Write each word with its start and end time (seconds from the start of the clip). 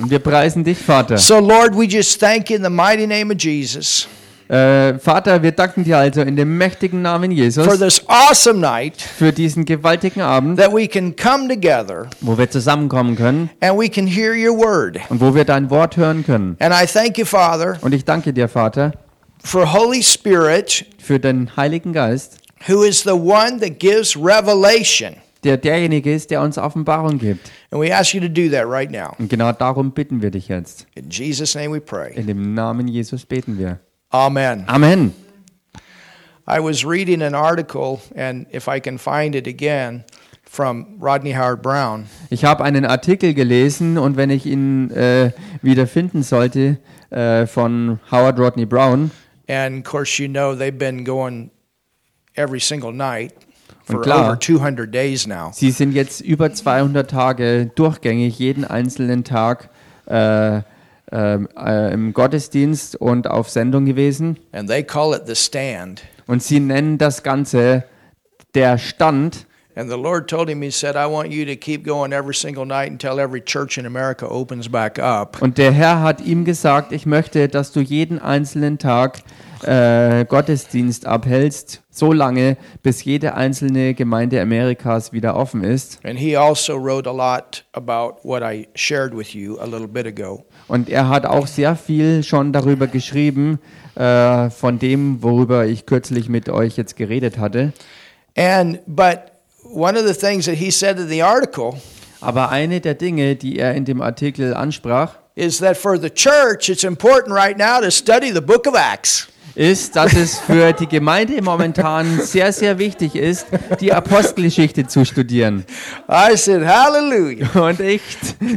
Und 0.00 0.10
wir 0.10 0.18
preisen 0.18 0.64
dich, 0.64 0.78
Vater. 0.78 1.18
So, 1.18 1.38
Lord, 1.38 1.76
we 1.76 1.84
just 1.84 2.18
thank 2.18 2.48
you 2.50 2.56
in 2.56 2.64
the 2.64 2.70
mighty 2.70 3.06
name 3.06 3.32
of 3.32 3.38
Jesus 3.38 4.08
Äh, 4.50 4.98
Vater, 4.98 5.44
wir 5.44 5.52
danken 5.52 5.84
dir 5.84 5.98
also 5.98 6.22
in 6.22 6.34
dem 6.34 6.58
mächtigen 6.58 7.02
Namen 7.02 7.30
for 7.30 7.38
Jesus 7.38 7.78
this 7.78 8.02
awesome 8.08 8.58
night 8.58 9.00
für 9.00 9.32
diesen 9.32 9.64
gewaltigen 9.64 10.22
Abend, 10.22 10.58
that 10.58 10.74
we 10.74 10.88
can 10.88 11.14
come 11.14 11.46
together 11.46 12.08
wo 12.20 12.36
wir 12.36 12.50
zusammenkommen 12.50 13.14
können 13.14 13.48
and 13.60 13.78
we 13.78 13.88
can 13.88 14.08
hear 14.08 14.32
your 14.34 14.58
word. 14.58 14.98
und 15.08 15.20
wo 15.20 15.36
wir 15.36 15.44
dein 15.44 15.70
Wort 15.70 15.96
hören 15.96 16.26
können. 16.26 16.56
And 16.58 16.74
I 16.74 16.84
thank 16.84 17.16
you, 17.16 17.24
Father, 17.24 17.78
Und 17.80 17.94
ich 17.94 18.04
danke 18.04 18.32
dir, 18.32 18.48
Vater, 18.48 18.90
for 19.44 19.72
Holy 19.72 20.02
Spirit, 20.02 20.84
für 20.98 21.20
den 21.20 21.56
Heiligen 21.56 21.92
Geist, 21.92 22.38
who 22.66 22.82
is 22.82 23.04
the 23.04 23.10
one 23.10 23.60
that 23.60 23.78
gives 23.78 24.16
revelation. 24.16 25.14
Der 25.44 25.56
derjenige 25.56 26.12
ist, 26.12 26.30
der 26.30 26.42
uns 26.42 26.58
Offenbarung 26.58 27.18
gibt. 27.18 27.50
And 27.70 27.82
we 27.82 27.94
ask 27.94 28.14
you 28.14 28.20
to 28.20 28.28
do 28.28 28.48
that 28.50 28.66
right 28.66 28.90
now. 28.90 29.14
Und 29.18 29.30
genau 29.30 29.52
darum 29.52 29.92
bitten 29.92 30.22
wir 30.22 30.30
dich 30.30 30.48
jetzt. 30.48 30.86
In 30.94 31.10
Jesus' 31.10 31.54
name 31.54 31.72
we 31.72 31.80
pray. 31.80 32.14
In 32.14 32.26
dem 32.26 32.54
Namen 32.54 32.88
Jesus 32.88 33.24
beten 33.24 33.58
wir. 33.58 33.80
Amen. 34.10 34.64
Amen. 34.66 35.12
I 36.48 36.58
was 36.58 36.84
reading 36.84 37.22
an 37.22 37.34
article, 37.34 38.00
and 38.16 38.46
if 38.52 38.66
I 38.66 38.80
can 38.80 38.98
find 38.98 39.36
it 39.36 39.46
again, 39.46 40.04
from 40.50 40.96
Rodney 40.98 41.32
Howard 41.32 41.62
Brown. 41.62 42.06
Ich 42.28 42.44
habe 42.44 42.64
einen 42.64 42.84
Artikel 42.84 43.34
gelesen 43.34 43.98
und 43.98 44.16
wenn 44.16 44.30
ich 44.30 44.46
ihn 44.46 44.90
äh, 44.90 45.30
wieder 45.62 45.86
finden 45.86 46.24
sollte, 46.24 46.78
äh, 47.10 47.46
von 47.46 48.00
Howard 48.10 48.38
Rodney 48.40 48.66
Brown. 48.66 49.12
And 49.48 49.78
of 49.78 49.84
course, 49.84 50.20
you 50.20 50.28
know 50.28 50.54
they've 50.54 50.76
been 50.76 51.04
going 51.04 51.50
every 52.34 52.60
single 52.60 52.92
night 52.92 53.32
Und 53.96 54.02
klar. 54.02 54.26
over 54.30 54.40
200 54.40 54.92
days 54.92 55.26
now. 55.26 55.50
Sie 55.52 55.70
sind 55.70 55.92
jetzt 55.92 56.20
über 56.20 56.52
200 56.52 57.10
Tage 57.10 57.70
durchgängig, 57.74 58.38
jeden 58.38 58.64
einzelnen 58.64 59.24
Tag 59.24 59.70
äh, 60.06 60.60
äh, 61.12 61.92
im 61.92 62.12
Gottesdienst 62.12 62.96
und 62.96 63.28
auf 63.28 63.50
Sendung 63.50 63.84
gewesen. 63.84 64.38
And 64.52 64.68
they 64.68 64.82
call 64.82 65.14
it 65.14 65.22
the 65.26 65.34
stand. 65.34 66.02
Und 66.26 66.42
sie 66.42 66.60
nennen 66.60 66.98
das 66.98 67.22
Ganze 67.22 67.84
der 68.54 68.78
Stand. 68.78 69.46
And 69.76 69.88
the 69.88 69.96
Lord 69.96 70.28
told 70.28 70.48
him, 70.48 70.62
He 70.62 70.70
said, 70.70 70.96
I 70.96 71.06
want 71.06 71.32
you 71.32 71.44
to 71.44 71.56
keep 71.56 71.84
going 71.84 72.12
every 72.12 72.34
single 72.34 72.66
night 72.66 72.90
until 72.90 73.18
every 73.20 73.40
church 73.40 73.78
in 73.78 73.86
America 73.86 74.26
opens 74.28 74.68
back 74.68 74.98
up. 74.98 75.40
Und 75.40 75.58
der 75.58 75.72
Herr 75.72 76.02
hat 76.02 76.20
ihm 76.20 76.44
gesagt, 76.44 76.92
ich 76.92 77.06
möchte, 77.06 77.48
dass 77.48 77.72
du 77.72 77.80
jeden 77.80 78.18
einzelnen 78.18 78.78
Tag 78.78 79.22
äh, 79.62 80.24
Gottesdienst 80.24 81.06
abhältst, 81.06 81.82
so 81.90 82.12
lange, 82.12 82.56
bis 82.82 83.04
jede 83.04 83.34
einzelne 83.34 83.94
Gemeinde 83.94 84.40
Amerikas 84.40 85.12
wieder 85.12 85.36
offen 85.36 85.64
ist. 85.64 85.98
And 86.04 86.18
he 86.18 86.36
also 86.36 86.76
wrote 86.76 87.08
a 87.08 87.12
lot 87.12 87.64
about 87.72 88.18
what 88.22 88.42
I 88.42 88.68
shared 88.74 89.16
with 89.16 89.34
you 89.34 89.58
a 89.58 89.64
little 89.64 89.88
bit 89.88 90.06
ago. 90.06 90.44
Und 90.68 90.88
er 90.88 91.08
hat 91.08 91.26
auch 91.26 91.46
sehr 91.46 91.76
viel 91.76 92.22
schon 92.22 92.52
darüber 92.52 92.86
geschrieben, 92.86 93.58
äh, 93.96 94.50
von 94.50 94.78
dem, 94.78 95.22
worüber 95.22 95.66
ich 95.66 95.86
kürzlich 95.86 96.28
mit 96.28 96.48
euch 96.48 96.76
jetzt 96.76 96.96
geredet 96.96 97.38
hatte. 97.38 97.72
And 98.36 98.80
but 98.86 99.18
one 99.64 99.98
of 99.98 100.06
the 100.06 100.14
things 100.14 100.46
that 100.46 100.54
he 100.54 100.70
said 100.70 100.98
in 100.98 101.08
the 101.08 101.22
article 101.22 101.74
Aber 102.20 102.50
eine 102.50 102.80
der 102.80 102.94
Dinge, 102.94 103.36
die 103.36 103.58
er 103.58 103.74
in 103.74 103.84
dem 103.84 104.02
Artikel 104.02 104.54
ansprach, 104.54 105.18
is 105.36 105.58
that 105.58 105.76
for 105.76 105.98
the 105.98 106.10
church, 106.10 106.68
it's 106.68 106.84
important 106.84 107.34
right 107.34 107.56
now 107.56 107.80
to 107.80 107.90
study 107.90 108.30
the 108.30 108.42
book 108.42 108.66
of 108.66 108.74
Acts. 108.74 109.28
Ist, 109.60 109.94
dass 109.94 110.14
es 110.14 110.38
für 110.38 110.72
die 110.72 110.86
Gemeinde 110.86 111.42
momentan 111.42 112.18
sehr, 112.22 112.50
sehr 112.50 112.78
wichtig 112.78 113.14
ist, 113.14 113.46
die 113.78 113.92
Apostelgeschichte 113.92 114.86
zu 114.86 115.04
studieren. 115.04 115.66
I 116.08 116.34
said, 116.34 116.64
Hallelujah. 116.64 117.68
Und 117.68 117.78
ich 117.80 118.00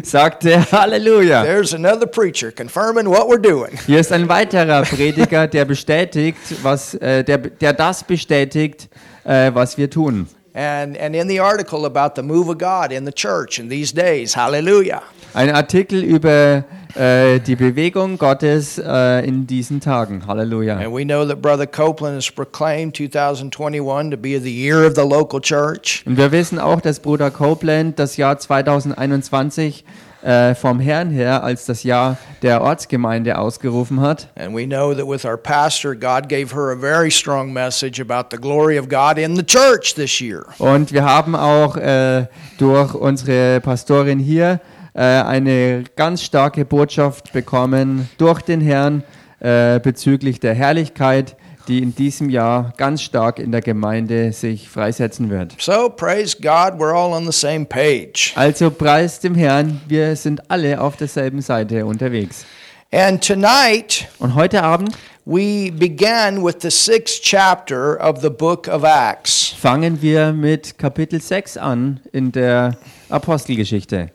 sagte 0.04 0.66
Halleluja. 0.72 1.44
There's 1.44 1.74
another 1.74 2.06
preacher 2.08 2.54
confirming 2.54 3.06
what 3.08 3.28
we're 3.28 3.38
doing. 3.38 3.78
Hier 3.86 4.00
ist 4.00 4.14
ein 4.14 4.30
weiterer 4.30 4.84
Prediger, 4.84 5.48
der 5.48 5.66
bestätigt, 5.66 6.40
was, 6.62 6.94
äh, 6.96 7.26
der, 7.26 7.38
der 7.38 7.74
das 7.74 8.06
bestätigt, 8.06 8.88
äh, 9.26 9.52
was 9.54 9.78
wir 9.78 9.90
tun. 9.90 10.28
And, 10.56 10.96
and 10.98 11.16
in 11.16 11.28
the 11.28 11.40
article 11.40 11.86
about 11.86 12.14
the 12.16 12.22
move 12.22 12.48
of 12.48 12.60
God 12.60 12.92
in 12.92 13.06
the 13.06 13.12
church 13.12 13.58
in 13.60 13.70
these 13.70 13.92
days, 13.92 14.36
hallelujah. 14.36 15.02
Ein 15.34 15.50
Artikel 15.50 16.04
über 16.04 16.64
äh, 16.96 17.40
die 17.40 17.56
Bewegung 17.56 18.20
Gottes 18.20 18.78
äh, 18.78 19.26
in 19.26 19.48
diesen 19.48 19.80
Tagen. 19.80 20.28
Halleluja. 20.28 20.78
And 20.78 20.94
we 20.94 21.04
know 21.04 21.26
that 21.26 21.42
Brother 21.42 21.66
Copeland 21.66 22.16
has 22.16 22.30
proclaimed 22.30 22.94
2021 22.94 24.12
to 24.12 24.18
be 24.18 24.40
the 24.40 24.52
year 24.52 24.86
of 24.86 24.94
the 24.96 25.02
local 25.02 25.42
church. 25.42 26.04
Und 26.06 26.18
wir 26.18 26.32
wissen 26.32 26.60
auch, 26.60 26.82
dass 26.82 27.00
Bruder 27.00 27.32
Copeland 27.32 27.98
das 27.98 28.18
Jahr 28.18 28.38
2021 28.38 29.84
äh, 30.24 30.56
vom 30.56 30.80
Herrn 30.80 31.12
her 31.12 31.44
als 31.44 31.66
das 31.66 31.84
Jahr 31.84 32.18
der 32.42 32.62
Ortsgemeinde 32.62 33.38
ausgerufen 33.38 34.02
hat. 34.02 34.30
And 34.36 34.56
we 34.56 34.66
know 34.66 34.94
that 34.94 35.08
with 35.08 35.26
our 35.26 35.38
pastor, 35.38 35.96
God 35.96 36.30
gave 36.30 36.56
her 36.56 36.72
a 36.72 36.76
very 36.76 37.12
strong 37.12 37.52
message 37.52 38.00
about 38.00 38.30
the 38.32 38.38
glory 38.38 38.80
of 38.80 38.88
God 38.90 39.18
in 39.18 39.36
the 39.36 39.44
church 39.44 39.96
this 39.96 40.20
year. 40.20 40.46
Und 40.60 40.92
wir 40.92 41.04
haben 41.04 41.36
auch 41.36 41.76
äh, 41.78 42.28
durch 42.58 42.94
unsere 42.94 43.60
Pastorin 43.62 44.20
hier 44.20 44.60
äh, 44.94 45.02
eine 45.02 45.84
ganz 45.96 46.24
starke 46.24 46.66
Botschaft 46.66 47.34
bekommen 47.34 48.10
durch 48.18 48.42
den 48.42 48.62
Herrn 48.62 49.04
äh, 49.40 49.80
bezüglich 49.80 50.40
der 50.40 50.54
Herrlichkeit, 50.54 51.36
die 51.68 51.80
in 51.80 51.96
diesem 51.96 52.30
Jahr 52.30 52.74
ganz 52.78 53.02
stark 53.02 53.40
in 53.40 53.52
der 53.52 53.62
Gemeinde 53.62 54.32
sich 54.34 54.70
freisetzen 54.70 55.30
wird. 55.30 55.56
So 55.60 55.90
praise 55.90 56.36
God, 56.36 56.80
we're 56.80 56.94
all 56.94 57.14
on 57.14 57.26
the 57.26 57.38
same 57.38 57.66
page. 57.66 58.34
Also 58.36 58.70
preist 58.70 59.24
dem 59.24 59.36
Herrn, 59.36 59.82
wir 59.88 60.16
sind 60.16 60.50
alle 60.50 60.80
auf 60.80 60.98
derselben 60.98 61.42
Seite 61.42 61.86
unterwegs. 61.86 62.46
And 62.92 63.26
tonight, 63.26 64.08
Und 64.20 64.36
heute 64.36 64.62
Abend 64.64 64.96
we 65.26 65.72
began 65.72 66.44
with 66.44 66.56
the 66.62 66.70
sixth 66.70 67.24
chapter 67.24 67.98
of 68.02 68.22
the 68.22 68.30
book 68.30 68.68
of 68.68 68.84
Acts. 68.84 69.56
fangen 69.58 70.02
wir 70.02 70.34
mit 70.34 70.78
Kapitel 70.78 71.22
6 71.22 71.58
an 71.58 72.02
in 72.12 72.32
der 72.32 72.76
Apostelgeschichte. 73.10 74.10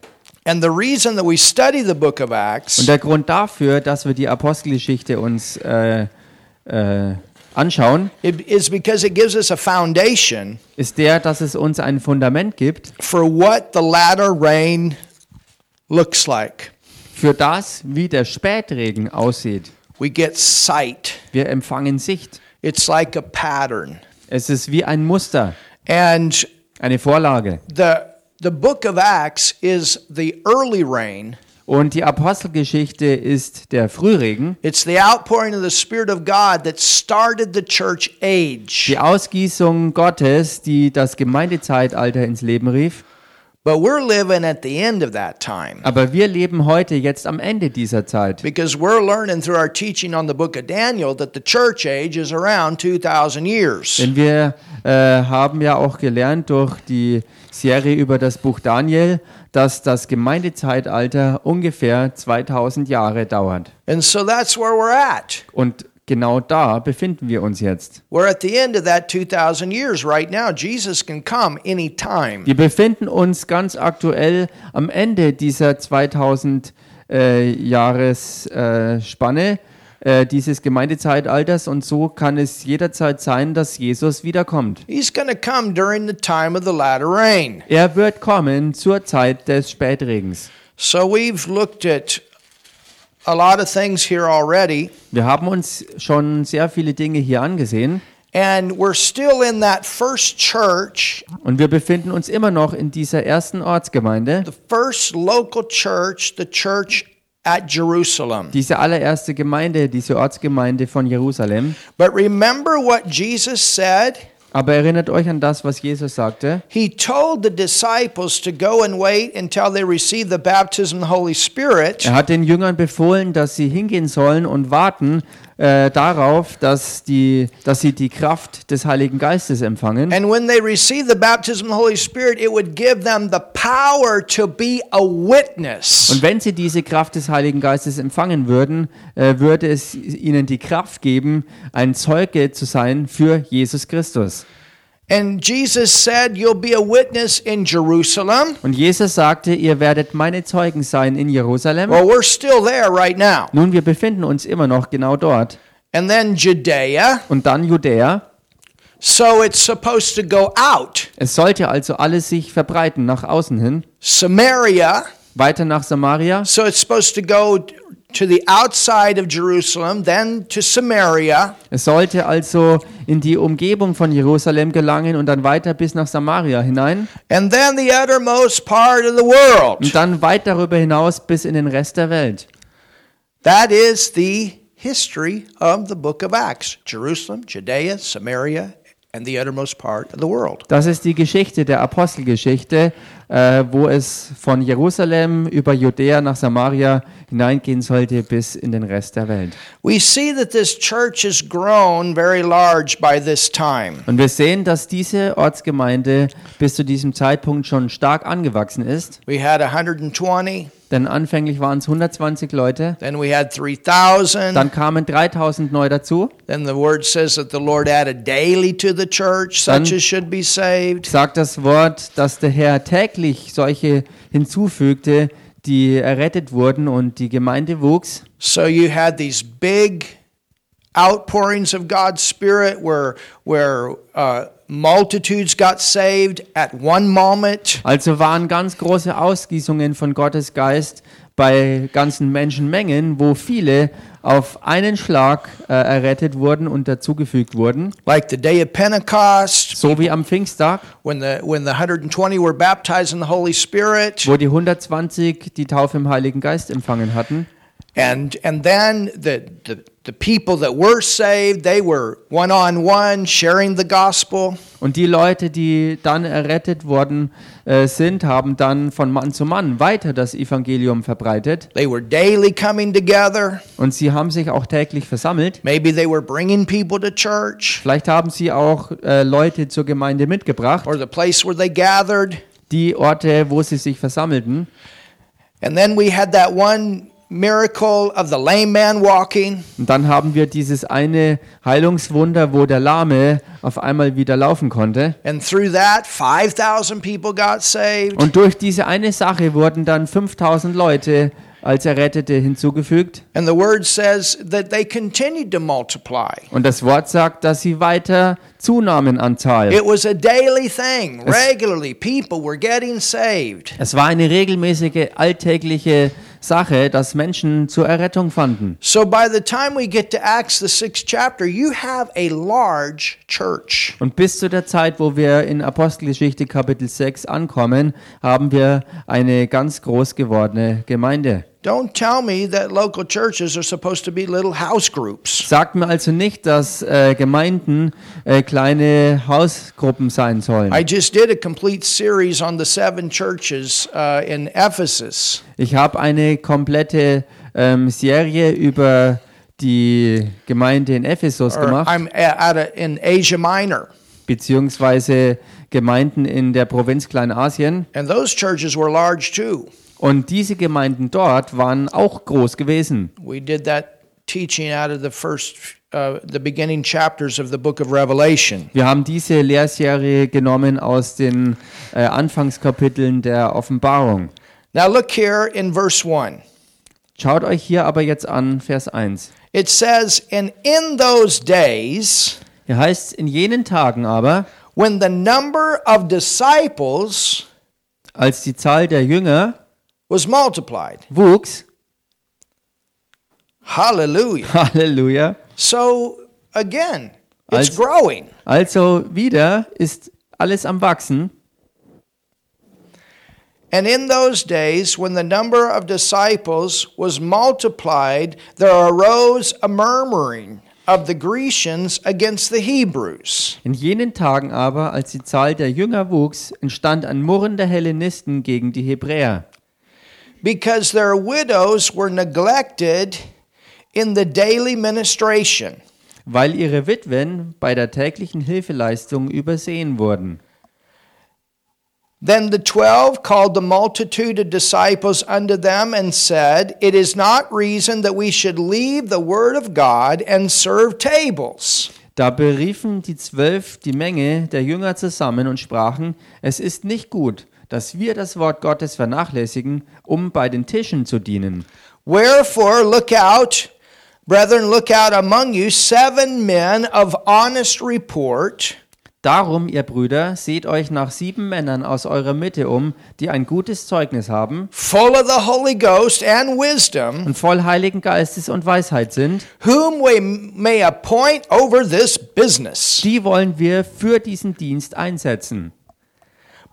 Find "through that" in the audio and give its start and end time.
295.46-296.06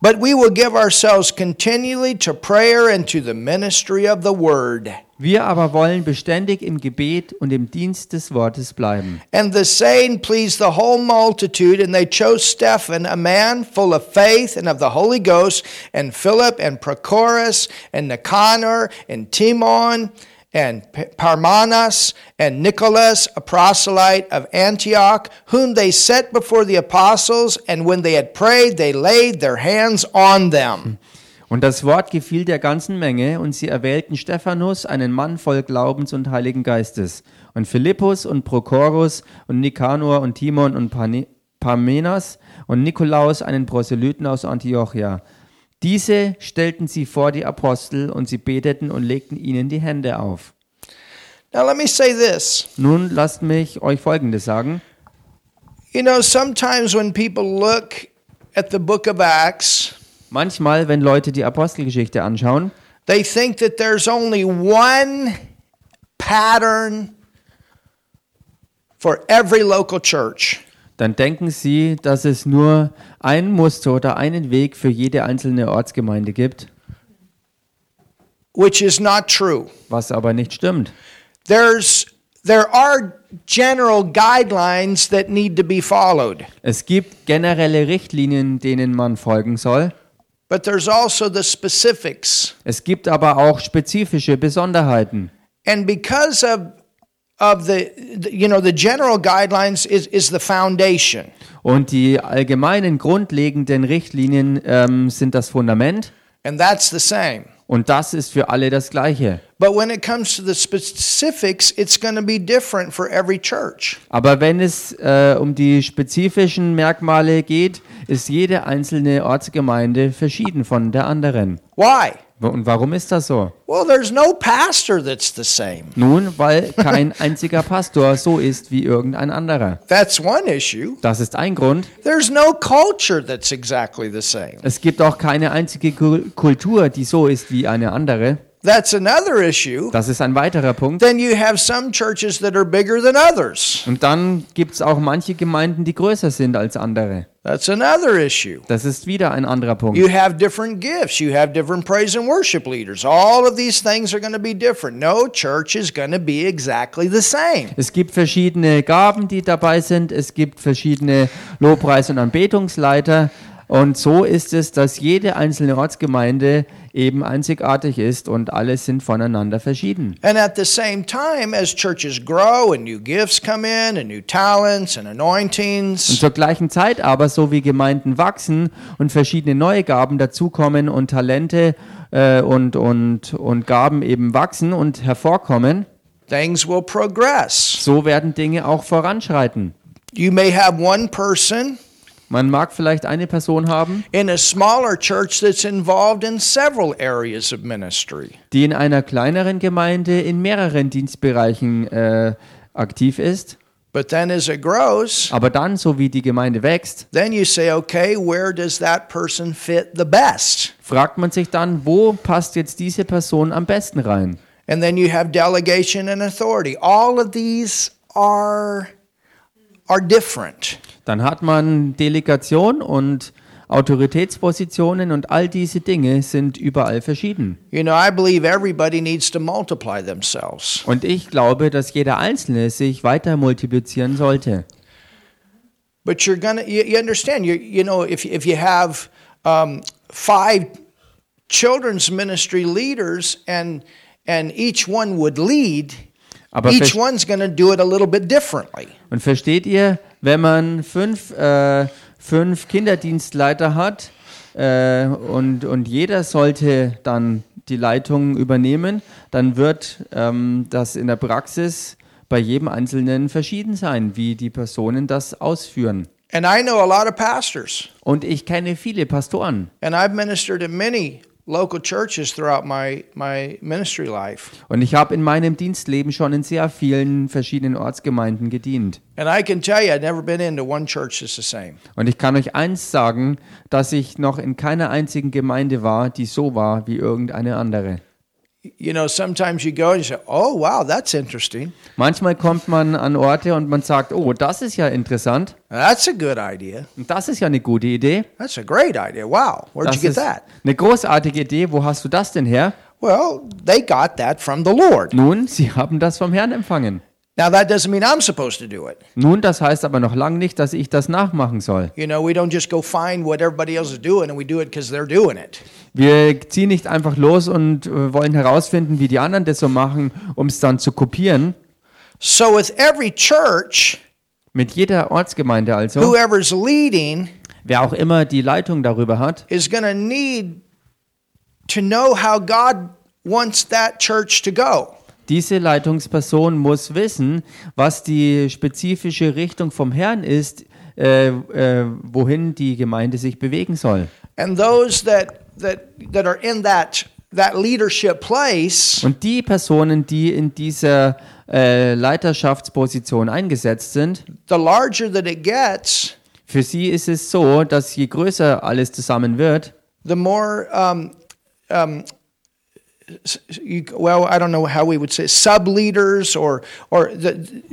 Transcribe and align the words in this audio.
But 0.06 0.20
we 0.20 0.36
will 0.36 0.52
give 0.52 0.76
ourselves 0.76 1.32
continually 1.32 2.14
to 2.20 2.36
prayer 2.36 2.90
and 2.90 3.08
to 3.08 3.20
the 3.22 3.34
ministry 3.34 4.08
of 4.08 4.22
the 4.22 4.34
word. 4.34 4.94
Wir 5.18 5.44
aber 5.44 5.74
wollen 5.74 6.04
beständig 6.04 6.62
im 6.62 6.80
Gebet 6.80 7.34
und 7.40 7.52
im 7.52 7.72
Dienst 7.72 8.14
des 8.14 8.32
Wortes 8.32 8.74
bleiben. 8.74 9.24
And 9.32 9.52
the 9.52 9.66
saying 9.66 10.20
pleased 10.20 10.60
the 10.60 10.78
whole 10.78 11.00
multitude, 11.00 11.82
and 11.82 11.92
they 11.92 12.06
chose 12.06 12.44
Stephen, 12.46 13.08
a 13.08 13.16
man 13.16 13.66
full 13.66 13.96
of 13.96 14.06
faith 14.06 14.56
and 14.56 14.70
of 14.70 14.78
the 14.78 14.92
Holy 14.92 15.20
Ghost, 15.20 15.66
and 15.92 16.14
Philip 16.14 16.60
and 16.60 16.80
Prochorus 16.80 17.68
and 17.92 18.08
Nicanor 18.08 18.92
and 19.10 19.32
Timon 19.32 20.12
and 20.56 20.92
P- 20.94 21.06
Parmenas 21.18 22.16
and 22.40 22.62
Nicholas, 22.62 23.30
a 23.36 23.42
proselyte 23.42 24.28
of 24.32 24.48
Antioch, 24.54 25.30
whom 25.48 25.76
they 25.76 25.92
set 25.92 26.32
before 26.32 26.66
the 26.66 26.78
apostles, 26.78 27.60
and 27.68 27.86
when 27.86 28.02
they 28.02 28.16
had 28.16 28.34
prayed, 28.34 28.78
they 28.78 28.94
laid 28.94 29.42
their 29.42 29.58
hands 29.58 30.06
on 30.14 30.50
them. 30.52 30.98
Und 31.48 31.64
das 31.64 31.84
Wort 31.84 32.10
gefiel 32.10 32.44
der 32.44 32.58
ganzen 32.58 32.98
Menge, 32.98 33.40
und 33.40 33.54
sie 33.54 33.68
erwählten 33.68 34.18
Stephanus, 34.18 34.86
einen 34.86 35.12
Mann 35.12 35.38
voll 35.38 35.62
Glaubens 35.62 36.12
und 36.14 36.32
Heiligen 36.32 36.64
Geistes, 36.64 37.22
und 37.54 37.68
Philippus 37.68 38.26
und 38.26 38.44
Prochorus 38.46 39.24
und 39.48 39.60
Nikanor 39.60 40.22
und 40.22 40.36
Timon 40.36 40.76
und 40.76 40.92
Parmenas 41.60 42.40
und 42.68 42.84
Nikolaus, 42.84 43.42
einen 43.42 43.66
Proselyten 43.66 44.26
aus 44.26 44.44
Antiochia. 44.44 45.22
Diese 45.86 46.36
stellten 46.40 46.88
sie 46.88 47.06
vor 47.06 47.32
die 47.32 47.46
Apostel, 47.46 48.10
und 48.10 48.28
sie 48.28 48.40
beteten 48.40 48.90
und 48.90 49.04
legten 49.04 49.38
ihnen 49.38 49.70
die 49.70 49.80
Hände 49.80 50.18
auf. 50.18 50.56
Now, 51.54 51.64
let 51.64 51.78
me 51.78 51.88
say 51.88 52.12
this. 52.12 52.70
Nun 52.76 53.12
lasst 53.14 53.44
mich 53.44 53.84
euch 53.84 54.02
Folgendes 54.02 54.46
sagen. 54.46 54.82
You 55.92 56.02
know, 56.02 56.22
sometimes 56.22 56.96
when 56.96 57.14
people 57.14 57.44
look 57.44 58.08
at 58.56 58.72
the 58.72 58.80
book 58.80 59.06
of 59.06 59.20
Acts, 59.20 59.94
Manchmal, 60.32 60.88
wenn 60.88 61.02
Leute 61.02 61.32
die 61.32 61.44
Apostelgeschichte 61.44 62.24
anschauen, 62.24 62.72
they 63.06 63.24
think 63.24 63.58
that 63.58 63.78
there's 63.78 64.08
only 64.08 64.44
one 64.44 65.38
pattern 66.18 67.14
for 68.98 69.24
every 69.28 69.62
local 69.62 70.00
church. 70.00 70.65
Dann 70.98 71.16
denken 71.16 71.50
sie, 71.52 71.98
dass 72.02 72.24
es 72.26 72.46
nur 72.46 72.94
ein 73.20 73.52
Muster 73.52 73.94
oder 73.94 74.18
einen 74.18 74.50
Weg 74.52 74.76
für 74.78 74.88
jede 74.90 75.24
einzelne 75.24 75.70
Ortsgemeinde 75.70 76.32
gibt, 76.34 76.68
which 78.56 78.82
is 78.82 79.00
not 79.00 79.28
true. 79.28 79.68
was 79.90 80.12
aber 80.12 80.34
nicht 80.34 80.54
stimmt. 80.54 80.92
There's 81.48 82.06
there 82.46 82.72
are 82.74 83.14
general 83.46 84.04
guidelines 84.04 85.10
that 85.10 85.30
need 85.30 85.56
to 85.58 85.64
be 85.64 85.82
followed, 85.82 86.46
Es 86.62 86.86
gibt 86.86 87.26
generelle 87.26 87.88
Richtlinien, 87.88 88.60
denen 88.60 88.96
man 88.96 89.18
folgen 89.18 89.58
soll. 89.58 89.92
but 90.48 90.64
there's 90.64 90.88
also 90.88 91.28
the 91.28 91.44
specifics. 91.44 92.56
Es 92.64 92.84
gibt 92.84 93.08
aber 93.08 93.38
auch 93.38 93.60
spezifische 93.60 94.38
Besonderheiten. 94.38 95.32
And 95.68 95.86
because 95.88 96.46
of 96.46 96.62
of 97.40 97.66
the, 97.66 97.92
you 98.32 98.48
know 98.48 98.62
the 98.62 98.74
general 98.74 99.20
guidelines 99.20 99.86
is 99.86 100.08
is 100.08 100.30
the 100.30 100.40
foundation. 100.40 101.26
Und 101.64 101.92
die 101.92 102.20
allgemeinen 102.20 102.98
grundlegenden 102.98 103.84
Richtlinien 103.84 104.62
ähm, 104.66 105.10
sind 105.10 105.34
das 105.34 105.50
Fundament. 105.50 106.12
And 106.44 106.60
that's 106.60 106.92
the 106.92 107.00
same. 107.00 107.46
Und 107.68 107.90
das 107.90 108.14
ist 108.14 108.32
für 108.32 108.50
alle 108.50 108.70
das 108.70 108.92
Gleiche. 108.92 109.40
But 109.58 109.76
when 109.76 109.90
it 109.90 110.06
comes 110.06 110.36
to 110.36 110.44
the 110.44 110.54
specifics, 110.54 111.72
it's 111.76 112.00
going 112.00 112.16
to 112.16 112.22
be 112.22 112.40
different 112.40 112.94
for 112.94 113.10
every 113.10 113.40
church. 113.40 113.98
Aber 114.10 114.40
wenn 114.40 114.60
es 114.60 114.92
äh, 115.00 115.36
um 115.40 115.56
die 115.56 115.82
spezifischen 115.82 116.76
Merkmale 116.76 117.42
geht, 117.42 117.82
ist 118.08 118.30
jede 118.30 118.66
einzelne 118.66 119.26
Ortsgemeinde 119.26 120.12
verschieden 120.12 120.66
von 120.66 120.92
der 120.92 121.08
anderen. 121.08 121.60
Why? 121.76 122.12
Und 122.42 122.66
warum 122.66 122.92
ist 122.94 123.12
das 123.12 123.28
so? 123.28 123.52
Well, 123.66 123.86
there's 123.88 124.12
no 124.12 124.34
pastor 124.34 125.02
that's 125.04 125.34
the 125.34 125.44
same. 125.44 125.86
Nun, 125.96 126.34
weil 126.38 126.74
kein 126.74 127.14
einziger 127.20 127.64
Pastor 127.64 128.18
so 128.18 128.40
ist 128.40 128.72
wie 128.72 128.84
irgendein 128.84 129.32
anderer. 129.32 129.80
That's 129.88 130.20
one 130.20 130.44
issue. 130.54 130.98
Das 131.02 131.20
ist 131.22 131.36
ein 131.36 131.56
Grund. 131.56 131.88
There's 132.04 132.30
no 132.30 132.54
culture 132.60 133.26
that's 133.26 133.52
exactly 133.54 134.12
the 134.12 134.22
same. 134.22 134.58
Es 134.64 134.82
gibt 134.82 135.02
auch 135.02 135.18
keine 135.18 135.52
einzige 135.52 135.92
Kul- 135.92 136.32
Kultur, 136.36 136.90
die 136.90 137.06
so 137.06 137.28
ist 137.28 137.52
wie 137.52 137.68
eine 137.68 137.94
andere. 137.94 138.38
That's 138.64 138.94
another 138.94 139.38
issue. 139.48 139.92
Das 139.92 140.08
ist 140.10 140.22
ein 140.22 140.34
weiterer 140.36 140.74
Punkt. 140.74 141.02
Then 141.04 141.20
you 141.20 141.36
have 141.38 141.58
some 141.58 141.92
churches 141.92 142.40
that 142.40 142.56
are 142.56 142.66
bigger 142.66 143.00
than 143.02 143.16
others. 143.16 143.84
Und 143.86 144.02
dann 144.04 144.44
gibt 144.56 144.74
es 144.74 144.82
auch 144.82 145.00
manche 145.00 145.36
Gemeinden, 145.36 145.84
die 145.86 145.94
größer 145.96 146.32
sind 146.32 146.58
als 146.58 146.76
andere. 146.76 147.28
That's 147.46 147.70
another 147.70 148.18
issue. 148.18 148.62
Das 148.68 148.86
ist 148.86 149.06
wieder 149.06 149.32
ein 149.32 149.46
anderer 149.46 149.76
Punkt. 149.76 150.00
You 150.00 150.10
have 150.10 150.36
different 150.36 150.82
gifts. 150.82 151.20
You 151.20 151.32
have 151.36 151.54
different 151.54 151.86
praise 151.86 152.18
and 152.18 152.28
worship 152.28 152.66
leaders. 152.66 153.06
All 153.06 153.46
of 153.46 153.56
these 153.56 153.84
things 153.84 154.16
are 154.16 154.20
going 154.20 154.34
to 154.34 154.40
be 154.40 154.56
different. 154.56 154.98
No 154.98 155.28
church 155.28 155.76
is 155.76 155.94
going 155.94 156.12
to 156.12 156.18
be 156.18 156.48
exactly 156.48 157.08
the 157.08 157.22
same. 157.22 157.70
Es 157.78 157.94
gibt 157.94 158.10
verschiedene 158.16 158.82
Gaben, 158.82 159.28
die 159.28 159.44
dabei 159.44 159.80
sind. 159.80 160.12
Es 160.12 160.34
gibt 160.34 160.60
verschiedene 160.60 161.30
Lobpreis- 161.60 162.10
und 162.10 162.18
Anbetungsleiter. 162.18 163.30
Und 163.68 163.96
so 163.96 164.24
ist 164.24 164.52
es, 164.52 164.72
dass 164.72 165.00
jede 165.00 165.36
einzelne 165.36 165.78
Ortsgemeinde 165.78 166.66
eben 166.96 167.24
einzigartig 167.24 168.00
ist 168.00 168.30
und 168.30 168.54
alle 168.54 168.78
sind 168.78 169.04
voneinander 169.04 169.60
verschieden. 169.60 170.16
And 170.22 170.38
at 170.38 170.56
the 170.56 170.64
same 170.64 171.06
time, 171.06 171.56
as 171.56 171.76
churches 171.76 172.24
grow 172.24 172.74
and 172.74 172.84
new 172.84 173.00
gifts 173.00 173.42
come 173.42 173.68
in 173.68 173.98
and 173.98 174.08
new 174.08 174.22
talents 174.22 174.98
and 174.98 175.06
Und 175.06 175.20
anointings, 175.20 176.20
zur 176.20 176.32
gleichen 176.32 176.70
Zeit 176.70 177.02
aber, 177.02 177.28
so 177.30 177.52
wie 177.52 177.62
Gemeinden 177.62 178.18
wachsen 178.18 178.70
und 178.98 179.12
verschiedene 179.12 179.56
neue 179.56 179.84
Gaben 179.84 180.18
dazukommen 180.18 180.88
und 180.88 181.10
Talente 181.10 181.76
äh, 182.12 182.42
und, 182.42 182.76
und, 182.76 183.34
und 183.34 183.68
Gaben 183.68 184.02
eben 184.02 184.34
wachsen 184.34 184.72
und 184.72 185.04
hervorkommen, 185.04 185.86
things 186.30 186.68
will 186.68 186.82
progress. 186.82 187.78
so 187.84 188.06
werden 188.06 188.34
Dinge 188.34 188.66
auch 188.66 188.84
voranschreiten. 188.84 189.74
You 190.14 190.32
may 190.32 190.52
have 190.52 190.82
one 190.82 191.10
person 191.10 191.78
Man 192.30 192.50
mag 192.50 192.72
vielleicht 192.74 193.06
eine 193.06 193.28
Person 193.28 193.70
haben, 193.70 194.04
in 194.12 194.30
a 194.30 194.38
smaller 194.38 194.98
church 194.98 195.40
that's 195.42 195.64
involved 195.64 196.24
in 196.24 196.40
several 196.40 196.96
areas 197.00 197.54
of 197.54 197.62
ministry. 197.62 198.32
die 198.52 198.64
in 198.64 198.74
einer 198.74 199.02
kleineren 199.04 199.60
Gemeinde 199.60 200.22
in 200.22 200.42
mehreren 200.42 200.90
Dienstbereichen 200.90 201.88
äh, 201.88 202.34
aktiv 202.74 203.20
ist. 203.20 203.58
But 203.94 204.10
then 204.10 204.30
as 204.30 204.50
it 204.50 204.62
grows, 204.62 205.30
Aber 205.32 205.50
dann, 205.50 205.78
so 205.78 205.98
wie 205.98 206.10
die 206.10 206.22
Gemeinde 206.22 206.62
wächst, 206.64 207.08
then 207.14 207.32
you 207.32 207.46
say, 207.46 207.72
okay, 207.72 208.18
where 208.18 208.54
does 208.54 208.78
that 208.80 209.08
person 209.08 209.54
fit 209.54 209.92
the 209.96 210.04
best? 210.04 210.74
fragt 210.82 211.18
man 211.18 211.32
sich 211.32 211.50
dann, 211.50 211.86
wo 211.86 212.12
passt 212.12 212.58
jetzt 212.58 212.80
diese 212.82 213.06
Person 213.06 213.54
am 213.54 213.66
besten 213.66 214.00
rein? 214.02 214.38
And 214.68 214.82
then 214.82 214.98
you 214.98 215.10
have 215.14 215.30
delegation 215.30 216.10
and 216.10 216.22
authority. 216.22 216.76
All 216.82 217.20
of 217.20 217.32
these 217.32 217.92
are 218.16 218.88
are 219.88 220.02
different. 220.02 220.80
Dann 221.06 221.24
hat 221.24 221.42
man 221.42 221.96
Delegation 221.96 222.82
und 222.82 223.34
Autoritätspositionen 223.68 225.12
und 225.12 225.32
all 225.32 225.50
diese 225.50 225.80
Dinge 225.82 226.22
sind 226.22 226.58
überall 226.58 227.02
verschieden. 227.02 227.58
You 227.72 227.82
know, 227.82 227.94
I 227.94 228.12
believe 228.12 228.46
everybody 228.46 229.02
needs 229.02 229.32
to 229.32 229.40
multiply 229.40 230.04
themselves. 230.04 230.84
Und 230.86 231.04
ich 231.04 231.30
glaube, 231.30 231.70
dass 231.72 231.94
jeder 231.94 232.18
Einzelne 232.18 232.70
sich 232.70 233.04
weiter 233.04 233.38
multiplizieren 233.38 234.18
sollte. 234.18 234.66
But 236.04 236.22
you're 236.22 236.40
gonna, 236.40 236.62
you, 236.62 236.84
you 236.84 237.00
understand, 237.00 237.46
you, 237.46 237.56
you 237.56 237.84
know, 237.84 238.04
if, 238.04 238.26
if 238.26 238.46
you 238.46 238.56
have 238.56 239.10
um, 239.44 239.82
five 240.10 240.68
children's 241.50 242.12
ministry 242.12 242.64
leaders 242.64 243.40
and, 243.48 243.84
and 244.28 244.52
each 244.56 244.88
one 244.88 245.18
would 245.18 245.40
lead, 245.40 245.94
Aber 246.56 246.72
each 246.72 246.96
one's 246.96 247.28
gonna 247.28 247.50
do 247.50 247.74
it 247.74 247.82
a 247.82 247.84
little 247.84 248.08
bit 248.08 248.32
differently. 248.32 248.88
Und 249.10 249.22
versteht 249.22 249.66
ihr, 249.66 250.00
wenn 250.22 250.40
man 250.40 250.84
fünf, 250.84 251.32
äh, 251.32 251.88
fünf 252.18 252.70
Kinderdienstleiter 252.70 253.76
hat 253.76 254.12
äh, 254.54 255.06
und, 255.06 255.66
und 255.66 255.86
jeder 255.90 256.24
sollte 256.24 256.98
dann 257.04 257.44
die 257.68 257.76
Leitung 257.76 258.38
übernehmen, 258.38 259.02
dann 259.32 259.58
wird 259.58 260.06
ähm, 260.14 260.68
das 260.70 260.96
in 260.96 261.08
der 261.08 261.18
Praxis 261.18 261.98
bei 262.30 262.40
jedem 262.40 262.70
Einzelnen 262.70 263.28
verschieden 263.28 263.76
sein, 263.76 264.16
wie 264.16 264.36
die 264.36 264.50
Personen 264.50 265.08
das 265.08 265.42
ausführen. 265.42 266.08
And 266.32 266.46
I 266.46 266.64
know 266.64 266.80
a 266.80 266.86
lot 266.86 267.06
of 267.06 267.18
pastors, 267.18 267.90
Und 268.00 268.24
ich 268.24 268.46
kenne 268.46 268.78
viele 268.78 269.06
Pastoren 269.06 269.72
and 269.82 269.94
I've 269.94 270.14
ministered 270.14 270.64
in 270.64 270.78
many 270.78 271.22
local 271.46 271.80
churches 271.80 272.34
throughout 272.34 272.66
my, 272.66 273.04
my 273.14 273.58
ministry 273.62 274.08
life. 274.08 274.52
und 274.68 274.82
ich 274.82 274.96
habe 274.96 275.14
in 275.14 275.22
meinem 275.22 275.58
Dienstleben 275.58 276.12
schon 276.12 276.34
in 276.34 276.44
sehr 276.44 276.70
vielen 276.70 277.30
verschiedenen 277.30 277.78
Ortsgemeinden 277.78 278.50
gedient. 278.50 279.02
And 279.18 279.30
I 279.30 279.44
can 279.44 279.62
tell 279.62 279.82
you, 279.86 279.92
I've 279.92 280.02
never 280.02 280.22
been 280.22 280.42
into 280.42 280.64
one 280.64 280.86
church 280.86 281.20
that's 281.20 281.36
the 281.36 281.42
same. 281.42 281.76
Und 281.96 282.10
ich 282.10 282.18
kann 282.18 282.36
euch 282.36 282.56
eins 282.56 282.92
sagen, 282.92 283.38
dass 283.70 283.92
ich 283.92 284.18
noch 284.18 284.38
in 284.38 284.56
keiner 284.56 284.90
einzigen 284.90 285.32
Gemeinde 285.32 285.84
war, 285.84 286.10
die 286.10 286.26
so 286.26 286.56
war 286.56 286.88
wie 286.88 286.98
irgendeine 286.98 287.58
andere. 287.58 288.00
You 288.78 288.94
know, 288.94 289.08
sometimes 289.08 289.64
you 289.64 289.72
go 289.72 289.92
and 289.92 289.98
you 289.98 290.04
say, 290.04 290.18
oh, 290.28 290.56
wow, 290.56 290.84
that's 290.88 291.14
interesting. 291.14 291.72
Manchmal 291.98 292.36
kommt 292.36 292.68
man 292.68 292.96
an 292.96 293.16
Orte 293.16 293.54
und 293.54 293.70
man 293.70 293.82
sagt, 293.82 294.12
oh, 294.12 294.34
das 294.34 294.62
ist 294.62 294.76
ja 294.78 294.88
interessant 294.88 295.56
That's 295.70 296.08
a 296.08 296.12
good 296.12 296.38
idea. 296.40 296.86
und 296.98 297.10
das 297.10 297.28
ist 297.30 297.40
ja 297.42 297.48
eine 297.48 297.60
gute 297.60 297.88
Idee. 297.88 298.24
That's 298.38 298.58
a 298.58 298.64
great 298.64 298.96
idea. 298.96 299.26
Wow, 299.26 299.68
where'd 299.74 299.86
you 299.88 299.92
Das 299.94 300.02
get 300.02 300.10
ist 300.12 300.16
that? 300.16 300.44
eine 300.64 300.74
großartige 300.76 301.42
Idee. 301.42 301.72
Wo 301.72 301.84
hast 301.84 302.04
du 302.04 302.10
das 302.10 302.32
denn 302.32 302.46
her? 302.46 302.74
Well, 303.02 303.42
they 303.66 303.82
got 303.82 304.18
that 304.18 304.42
from 304.42 304.64
the 304.66 304.72
Lord. 304.72 305.14
Nun, 305.14 305.48
sie 305.50 305.72
haben 305.72 306.00
das 306.00 306.18
vom 306.18 306.34
Herrn 306.34 306.52
empfangen. 306.52 307.02
Now, 307.38 307.50
that 307.52 307.70
doesn't 307.70 307.90
mean 307.92 308.02
I'm 308.02 308.22
supposed 308.22 308.60
to 308.60 308.66
do 308.68 308.88
it. 308.90 308.98
Nun, 309.16 309.42
das 309.42 309.60
heißt 309.60 309.84
aber 309.84 310.00
noch 310.00 310.16
lange 310.16 310.38
nicht, 310.38 310.58
dass 310.58 310.72
ich 310.72 310.90
das 310.90 311.10
nachmachen 311.10 311.60
soll. 311.60 311.92
You 311.96 312.06
know, 312.08 312.26
we 312.26 312.32
don't 312.32 312.50
just 312.50 312.70
go 312.70 312.82
find 312.82 313.26
what 313.26 313.42
everybody 313.42 313.76
else 313.76 313.92
is 313.92 314.00
doing 314.02 314.30
and 314.30 314.40
we 314.40 314.46
do 314.46 314.62
it 314.62 314.72
because 314.72 314.90
they're 314.90 315.06
doing 315.06 315.36
it. 315.38 315.60
Wir 315.98 316.42
ziehen 316.50 316.68
nicht 316.68 316.88
einfach 316.88 317.16
los 317.16 317.48
und 317.48 317.86
äh, 317.86 318.14
wollen 318.14 318.34
herausfinden, 318.34 319.00
wie 319.00 319.08
die 319.08 319.20
anderen 319.20 319.46
das 319.46 319.60
so 319.60 319.70
machen, 319.70 320.12
um 320.36 320.48
es 320.48 320.60
dann 320.60 320.78
zu 320.78 320.92
kopieren. 320.92 321.56
So, 322.20 322.56
with 322.56 322.72
every 322.72 323.12
church, 323.12 324.00
Mit 324.54 324.72
jeder 324.72 325.12
Ortsgemeinde 325.12 325.76
also, 325.76 326.02
whoever's 326.02 326.52
leading 326.52 327.30
wer 327.64 327.82
auch 327.82 327.94
immer 327.94 328.26
die 328.26 328.42
Leitung 328.42 328.84
darüber 328.84 329.20
hat, 329.20 329.46
is 329.50 329.70
going 329.70 329.84
to 329.84 329.94
need 329.94 330.62
to 331.68 331.82
know 331.82 332.16
how 332.16 332.40
God 332.40 332.90
wants 333.24 333.68
that 333.68 334.00
church 334.00 334.42
to 334.44 334.52
go. 334.52 334.94
Diese 335.28 335.58
Leitungsperson 335.58 336.58
muss 336.58 336.94
wissen, 336.94 337.42
was 337.76 338.04
die 338.04 338.50
spezifische 338.50 339.36
Richtung 339.36 339.72
vom 339.72 339.92
Herrn 339.92 340.24
ist, 340.24 340.66
äh, 340.98 341.28
äh, 341.28 341.86
wohin 342.04 342.54
die 342.54 342.78
Gemeinde 342.78 343.18
sich 343.18 343.40
bewegen 343.40 343.76
soll. 343.76 344.08
And 344.38 344.58
those 344.58 345.04
that, 345.06 345.45
that, 345.58 345.90
that 346.12 346.26
are 346.26 346.40
in 346.42 346.64
that, 346.64 347.06
that 347.34 347.56
leadership 347.58 348.22
place 348.22 349.04
Und 349.04 349.22
die 349.24 349.42
Personen, 349.42 350.06
die 350.06 350.34
in 350.34 350.54
dieser 350.54 351.18
äh, 351.52 351.94
Leiterschaftsposition 351.94 353.30
eingesetzt 353.30 353.94
sind, 353.94 354.24
the 354.50 354.56
larger 354.56 355.12
that 355.12 355.28
it 355.28 355.44
gets, 355.44 356.16
für 356.46 356.64
sie 356.64 356.90
ist 356.90 357.08
es 357.08 357.30
so, 357.30 357.64
dass 357.64 357.96
je 357.96 358.08
größer 358.08 358.64
alles 358.64 358.92
zusammen 358.92 359.38
wird, 359.38 359.74
the 360.04 360.16
more, 360.16 360.68
um, 360.74 361.12
um, 361.70 362.04
you, 363.62 363.84
well, 363.98 364.26
I 364.26 364.38
don't 364.38 364.52
know 364.52 364.66
how 364.66 364.86
we 364.86 364.98
would 364.98 365.12
say 365.12 365.28
sub 365.28 365.68
leaders 365.68 366.36
or, 366.36 366.62
or 366.90 367.12
the, 367.14 367.64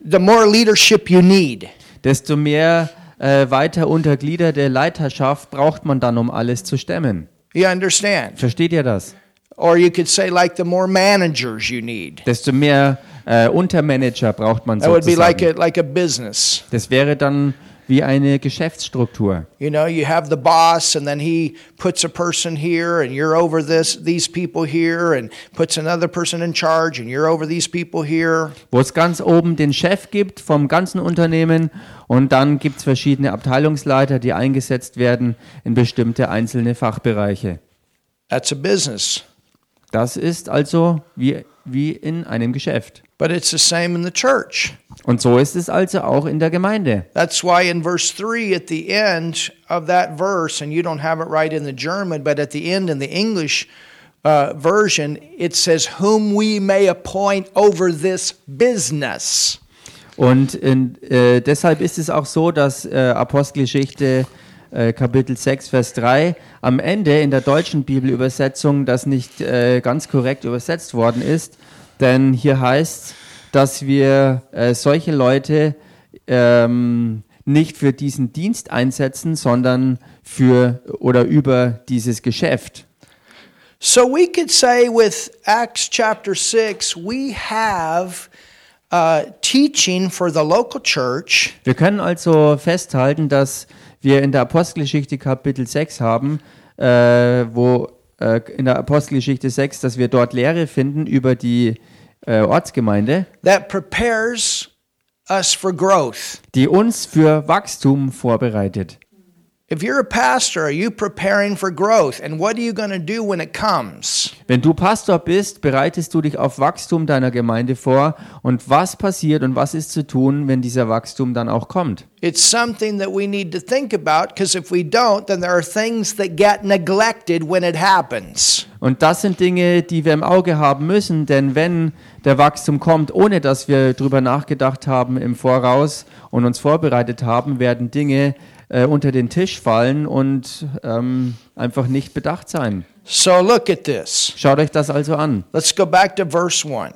the 0.00 0.18
more 0.18 0.46
leadership 0.46 1.10
you 1.10 1.22
need. 1.22 1.68
desto 2.02 2.36
mehr 2.36 2.90
äh, 3.18 3.50
weiter 3.50 3.88
untergliederte 3.88 4.68
Leiterschaft 4.68 5.50
braucht 5.50 5.84
man 5.84 6.00
dann, 6.00 6.18
um 6.18 6.30
alles 6.30 6.64
zu 6.64 6.76
stemmen. 6.76 7.28
You 7.54 7.68
understand? 7.68 8.38
Versteht 8.38 8.72
ihr 8.72 8.82
das? 8.82 9.14
Or 9.56 9.76
you 9.76 9.90
could 9.90 10.08
say, 10.08 10.28
like, 10.28 10.56
the 10.56 10.64
more 10.64 10.88
managers 10.88 11.68
you 11.68 11.82
need. 11.82 12.22
Desto 12.26 12.52
mehr 12.52 12.98
äh, 13.26 13.48
Untermanager 13.48 14.32
braucht 14.32 14.66
man 14.66 14.80
That 14.80 14.90
would 14.90 15.04
be 15.04 15.14
like 15.14 15.42
a, 15.42 15.50
like 15.50 15.78
a 15.78 15.82
business. 15.82 16.64
Das 16.70 16.90
wäre 16.90 17.16
dann 17.16 17.54
wie 17.88 18.02
eine 18.02 18.38
Geschäftsstruktur. 18.38 19.46
You 19.58 19.70
know, 19.70 19.86
you 19.86 20.06
have 20.06 20.28
the 20.28 20.36
boss, 20.36 20.96
and 20.96 21.06
then 21.06 21.20
he 21.20 21.56
puts 21.78 22.04
a 22.04 22.08
person 22.08 22.56
here, 22.56 23.02
and 23.02 23.12
you're 23.12 23.36
over 23.36 23.64
this 23.64 24.02
these 24.02 24.30
people 24.30 24.64
here, 24.66 25.16
and 25.16 25.30
puts 25.54 25.76
another 25.76 26.08
person 26.08 26.42
in 26.42 26.52
charge, 26.54 27.00
and 27.00 27.08
you're 27.08 27.28
over 27.28 27.46
these 27.46 27.68
people 27.68 28.02
here. 28.04 28.52
wo 28.70 28.80
es 28.80 28.94
ganz 28.94 29.20
oben 29.20 29.56
den 29.56 29.72
Chef 29.72 30.10
gibt 30.10 30.40
vom 30.40 30.68
ganzen 30.68 31.00
Unternehmen 31.00 31.70
und 32.06 32.32
dann 32.32 32.58
gibt 32.58 32.78
es 32.78 32.84
verschiedene 32.84 33.32
Abteilungsleiter, 33.32 34.18
die 34.18 34.32
eingesetzt 34.32 34.96
werden 34.96 35.36
in 35.64 35.74
bestimmte 35.74 36.28
einzelne 36.28 36.74
Fachbereiche. 36.74 37.58
That's 38.28 38.52
a 38.52 38.54
business. 38.54 39.24
Das 39.92 40.16
ist 40.16 40.48
also 40.48 41.02
wie, 41.14 41.44
wie 41.64 41.92
in 41.92 42.24
einem 42.24 42.52
Geschäft. 42.52 43.02
But 43.18 43.30
it's 43.30 43.50
the 43.50 43.58
same 43.58 43.94
in 43.94 44.02
the 44.02 44.10
church. 44.10 44.74
Und 45.04 45.20
so 45.20 45.38
ist 45.38 45.54
es 45.54 45.68
also 45.68 46.00
auch 46.00 46.26
in 46.26 46.38
der 46.38 46.50
Gemeinde. 46.50 47.04
That's 47.14 47.44
why 47.44 47.68
in 47.68 47.82
verse 47.82 48.12
3 48.16 48.54
at 48.56 48.68
the 48.68 48.88
end 48.88 49.52
of 49.68 49.86
that 49.86 50.18
verse, 50.18 50.62
and 50.62 50.72
you 50.72 50.82
don't 50.82 51.02
have 51.02 51.20
it 51.20 51.28
right 51.28 51.52
in 51.52 51.64
the 51.64 51.72
German, 51.72 52.24
but 52.24 52.40
at 52.40 52.50
the 52.52 52.72
end 52.72 52.90
in 52.90 52.98
the 53.00 53.10
English 53.10 53.68
uh, 54.24 54.54
version, 54.56 55.18
it 55.38 55.54
says, 55.54 55.86
Whom 56.00 56.34
we 56.34 56.58
may 56.58 56.88
appoint 56.88 57.48
over 57.54 57.92
this 57.92 58.32
business. 58.46 59.58
Und 60.16 60.54
in, 60.54 60.96
äh, 61.02 61.40
deshalb 61.40 61.80
ist 61.80 61.98
es 61.98 62.10
auch 62.10 62.26
so, 62.26 62.50
dass 62.50 62.84
äh, 62.84 63.12
Apostelgeschichte 63.14 64.26
äh, 64.72 64.92
Kapitel 64.92 65.36
6, 65.36 65.68
Vers 65.68 65.92
3 65.94 66.34
am 66.60 66.78
Ende 66.78 67.20
in 67.20 67.30
der 67.30 67.40
deutschen 67.40 67.84
Bibelübersetzung 67.84 68.86
das 68.86 69.06
nicht 69.06 69.40
äh, 69.40 69.80
ganz 69.80 70.08
korrekt 70.08 70.44
übersetzt 70.44 70.94
worden 70.94 71.22
ist. 71.22 71.58
Denn 72.00 72.32
hier 72.32 72.60
heißt 72.60 73.14
dass 73.52 73.86
wir 73.86 74.42
äh, 74.50 74.74
solche 74.74 75.12
Leute 75.12 75.76
ähm, 76.26 77.22
nicht 77.44 77.76
für 77.76 77.92
diesen 77.92 78.32
Dienst 78.32 78.70
einsetzen, 78.70 79.36
sondern 79.36 79.98
für 80.22 80.82
oder 80.98 81.22
über 81.24 81.80
dieses 81.88 82.22
Geschäft. 82.22 82.86
So 83.78 84.02
we 84.02 84.30
could 84.30 84.50
say 84.50 84.88
with 84.88 85.30
Acts 85.44 85.90
chapter 85.90 86.34
6, 86.34 86.96
we 86.96 87.34
have 87.34 88.28
uh, 88.92 89.30
teaching 89.40 90.08
for 90.08 90.30
the 90.30 90.38
local 90.38 90.80
church 90.80 91.54
Wir 91.64 91.74
können 91.74 92.00
also 92.00 92.56
festhalten, 92.56 93.28
dass 93.28 93.66
wir 94.04 94.22
in 94.22 94.32
der 94.32 94.42
Apostelgeschichte 94.42 95.18
Kapitel 95.18 95.66
6 95.66 96.00
haben, 96.00 96.40
äh, 96.76 96.84
wo 96.84 97.88
äh, 98.20 98.40
in 98.56 98.64
der 98.64 98.78
Apostelgeschichte 98.78 99.50
6, 99.50 99.80
dass 99.80 99.98
wir 99.98 100.08
dort 100.08 100.32
Lehre 100.32 100.66
finden 100.66 101.06
über 101.06 101.34
die 101.34 101.80
äh, 102.26 102.40
Ortsgemeinde, 102.40 103.26
that 103.44 103.68
prepares 103.68 104.70
us 105.28 105.54
for 105.54 105.72
growth. 105.72 106.40
die 106.54 106.68
uns 106.68 107.06
für 107.06 107.46
Wachstum 107.48 108.12
vorbereitet. 108.12 108.98
If 109.72 109.82
you're 109.82 110.00
a 110.00 110.04
pastor, 110.04 110.64
are 110.64 110.70
you 110.70 110.90
preparing 110.90 111.56
for 111.56 111.70
growth? 111.70 112.20
And 112.22 112.38
what 112.38 112.58
are 112.58 112.60
you 112.60 112.74
going 112.74 112.90
to 112.90 112.98
do 112.98 113.24
when 113.24 113.40
it 113.40 113.54
comes? 113.54 114.30
Wenn 114.46 114.60
du 114.60 114.74
Pastor 114.74 115.18
bist, 115.18 115.62
bereitest 115.62 116.12
du 116.12 116.20
dich 116.20 116.36
auf 116.36 116.58
Wachstum 116.58 117.06
deiner 117.06 117.30
Gemeinde 117.30 117.74
vor 117.74 118.16
und 118.42 118.68
was 118.68 118.96
passiert 118.96 119.42
und 119.42 119.56
was 119.56 119.72
ist 119.72 119.92
zu 119.92 120.06
tun, 120.06 120.46
wenn 120.46 120.60
dieser 120.60 120.90
Wachstum 120.90 121.32
dann 121.32 121.48
auch 121.48 121.68
kommt? 121.68 122.06
It's 122.20 122.50
something 122.50 122.98
that 122.98 123.08
we 123.08 123.26
need 123.26 123.50
to 123.50 123.60
think 123.60 123.94
about 123.94 124.34
because 124.34 124.58
if 124.58 124.70
we 124.70 124.80
don't, 124.80 125.24
then 125.24 125.40
there 125.40 125.54
are 125.54 125.62
things 125.62 126.14
that 126.16 126.36
get 126.36 126.64
neglected 126.64 127.42
when 127.42 127.62
it 127.62 127.80
happens. 127.80 128.66
Und 128.78 129.00
das 129.00 129.22
sind 129.22 129.40
Dinge, 129.40 129.82
die 129.82 130.04
wir 130.04 130.12
im 130.12 130.22
Auge 130.22 130.58
haben 130.58 130.86
müssen, 130.86 131.24
denn 131.24 131.54
wenn 131.54 131.92
der 132.24 132.36
Wachstum 132.36 132.78
kommt, 132.78 133.14
ohne 133.14 133.40
dass 133.40 133.68
wir 133.68 133.94
drüber 133.94 134.20
nachgedacht 134.20 134.86
haben 134.86 135.16
im 135.16 135.34
Voraus 135.34 136.04
und 136.30 136.44
uns 136.44 136.58
vorbereitet 136.58 137.22
haben, 137.22 137.58
werden 137.58 137.90
Dinge 137.90 138.34
äh, 138.72 138.86
unter 138.86 139.12
den 139.12 139.28
Tisch 139.28 139.60
fallen 139.60 140.06
und 140.06 140.66
ähm, 140.82 141.34
einfach 141.54 141.86
nicht 141.86 142.14
bedacht 142.14 142.48
sein. 142.48 142.84
So 143.04 143.40
look 143.40 143.68
at 143.68 143.84
this. 143.84 144.32
Schaut 144.36 144.58
euch 144.58 144.70
das 144.70 144.88
also 144.90 145.14
an. 145.14 145.44
Let's 145.52 145.74
go 145.74 145.84
back 145.86 146.16
to 146.16 146.24
verse 146.24 146.66
1. 146.66 146.94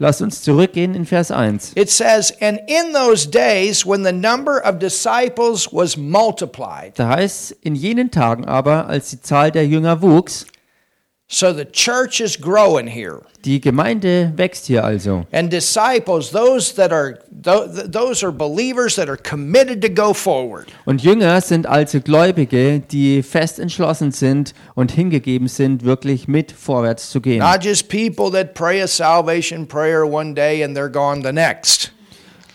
Lasst 0.00 0.22
uns 0.22 0.42
zurückgehen 0.42 0.94
in 0.94 1.04
Vers 1.04 1.32
1. 1.32 1.72
It 1.74 1.90
says, 1.90 2.32
And 2.40 2.60
in 2.68 2.92
those 2.94 3.28
days, 3.28 3.84
when 3.84 4.04
the 4.04 4.12
number 4.12 4.62
of 4.64 4.78
disciples 4.78 5.72
was 5.72 5.96
multiplied, 5.96 6.96
Da 6.96 7.08
heißt 7.08 7.56
in 7.62 7.74
jenen 7.74 8.10
Tagen 8.10 8.44
aber, 8.44 8.86
als 8.86 9.10
die 9.10 9.20
Zahl 9.20 9.50
der 9.50 9.66
Jünger 9.66 10.00
wuchs, 10.00 10.46
so 11.30 11.52
the 11.52 11.64
church 11.66 12.20
is 12.20 12.36
growing 12.40 12.86
here. 12.88 13.20
die 13.44 13.60
Gemeinde 13.60 14.32
wächst 14.36 14.66
hier 14.66 14.84
also. 14.84 15.26
And 15.30 15.50
disciples, 15.52 16.30
those 16.30 16.74
that 16.74 16.90
are 16.92 17.18
tho- 17.30 17.68
those 17.86 18.24
are 18.24 18.32
believers 18.32 18.96
that 18.96 19.08
are 19.08 19.16
committed 19.18 19.80
to 19.82 19.88
go 19.88 20.12
forward. 20.12 20.66
Und 20.86 21.02
Jünger 21.02 21.40
sind 21.40 21.66
also 21.66 22.00
Gläubige, 22.00 22.80
die 22.80 23.22
fest 23.22 23.58
entschlossen 23.58 24.10
sind 24.10 24.54
und 24.74 24.90
hingegeben 24.90 25.48
sind, 25.48 25.84
wirklich 25.84 26.26
mit 26.28 26.50
vorwärts 26.50 27.10
zu 27.10 27.20
gehen. 27.20 27.38
Not 27.40 27.62
just 27.62 27.88
people 27.88 28.30
that 28.32 28.54
pray 28.54 28.80
a 28.82 28.88
salvation 28.88 29.66
prayer 29.66 30.04
one 30.04 30.34
day 30.34 30.64
and 30.64 30.76
they're 30.76 30.90
gone 30.90 31.22
the 31.22 31.32
next. 31.32 31.92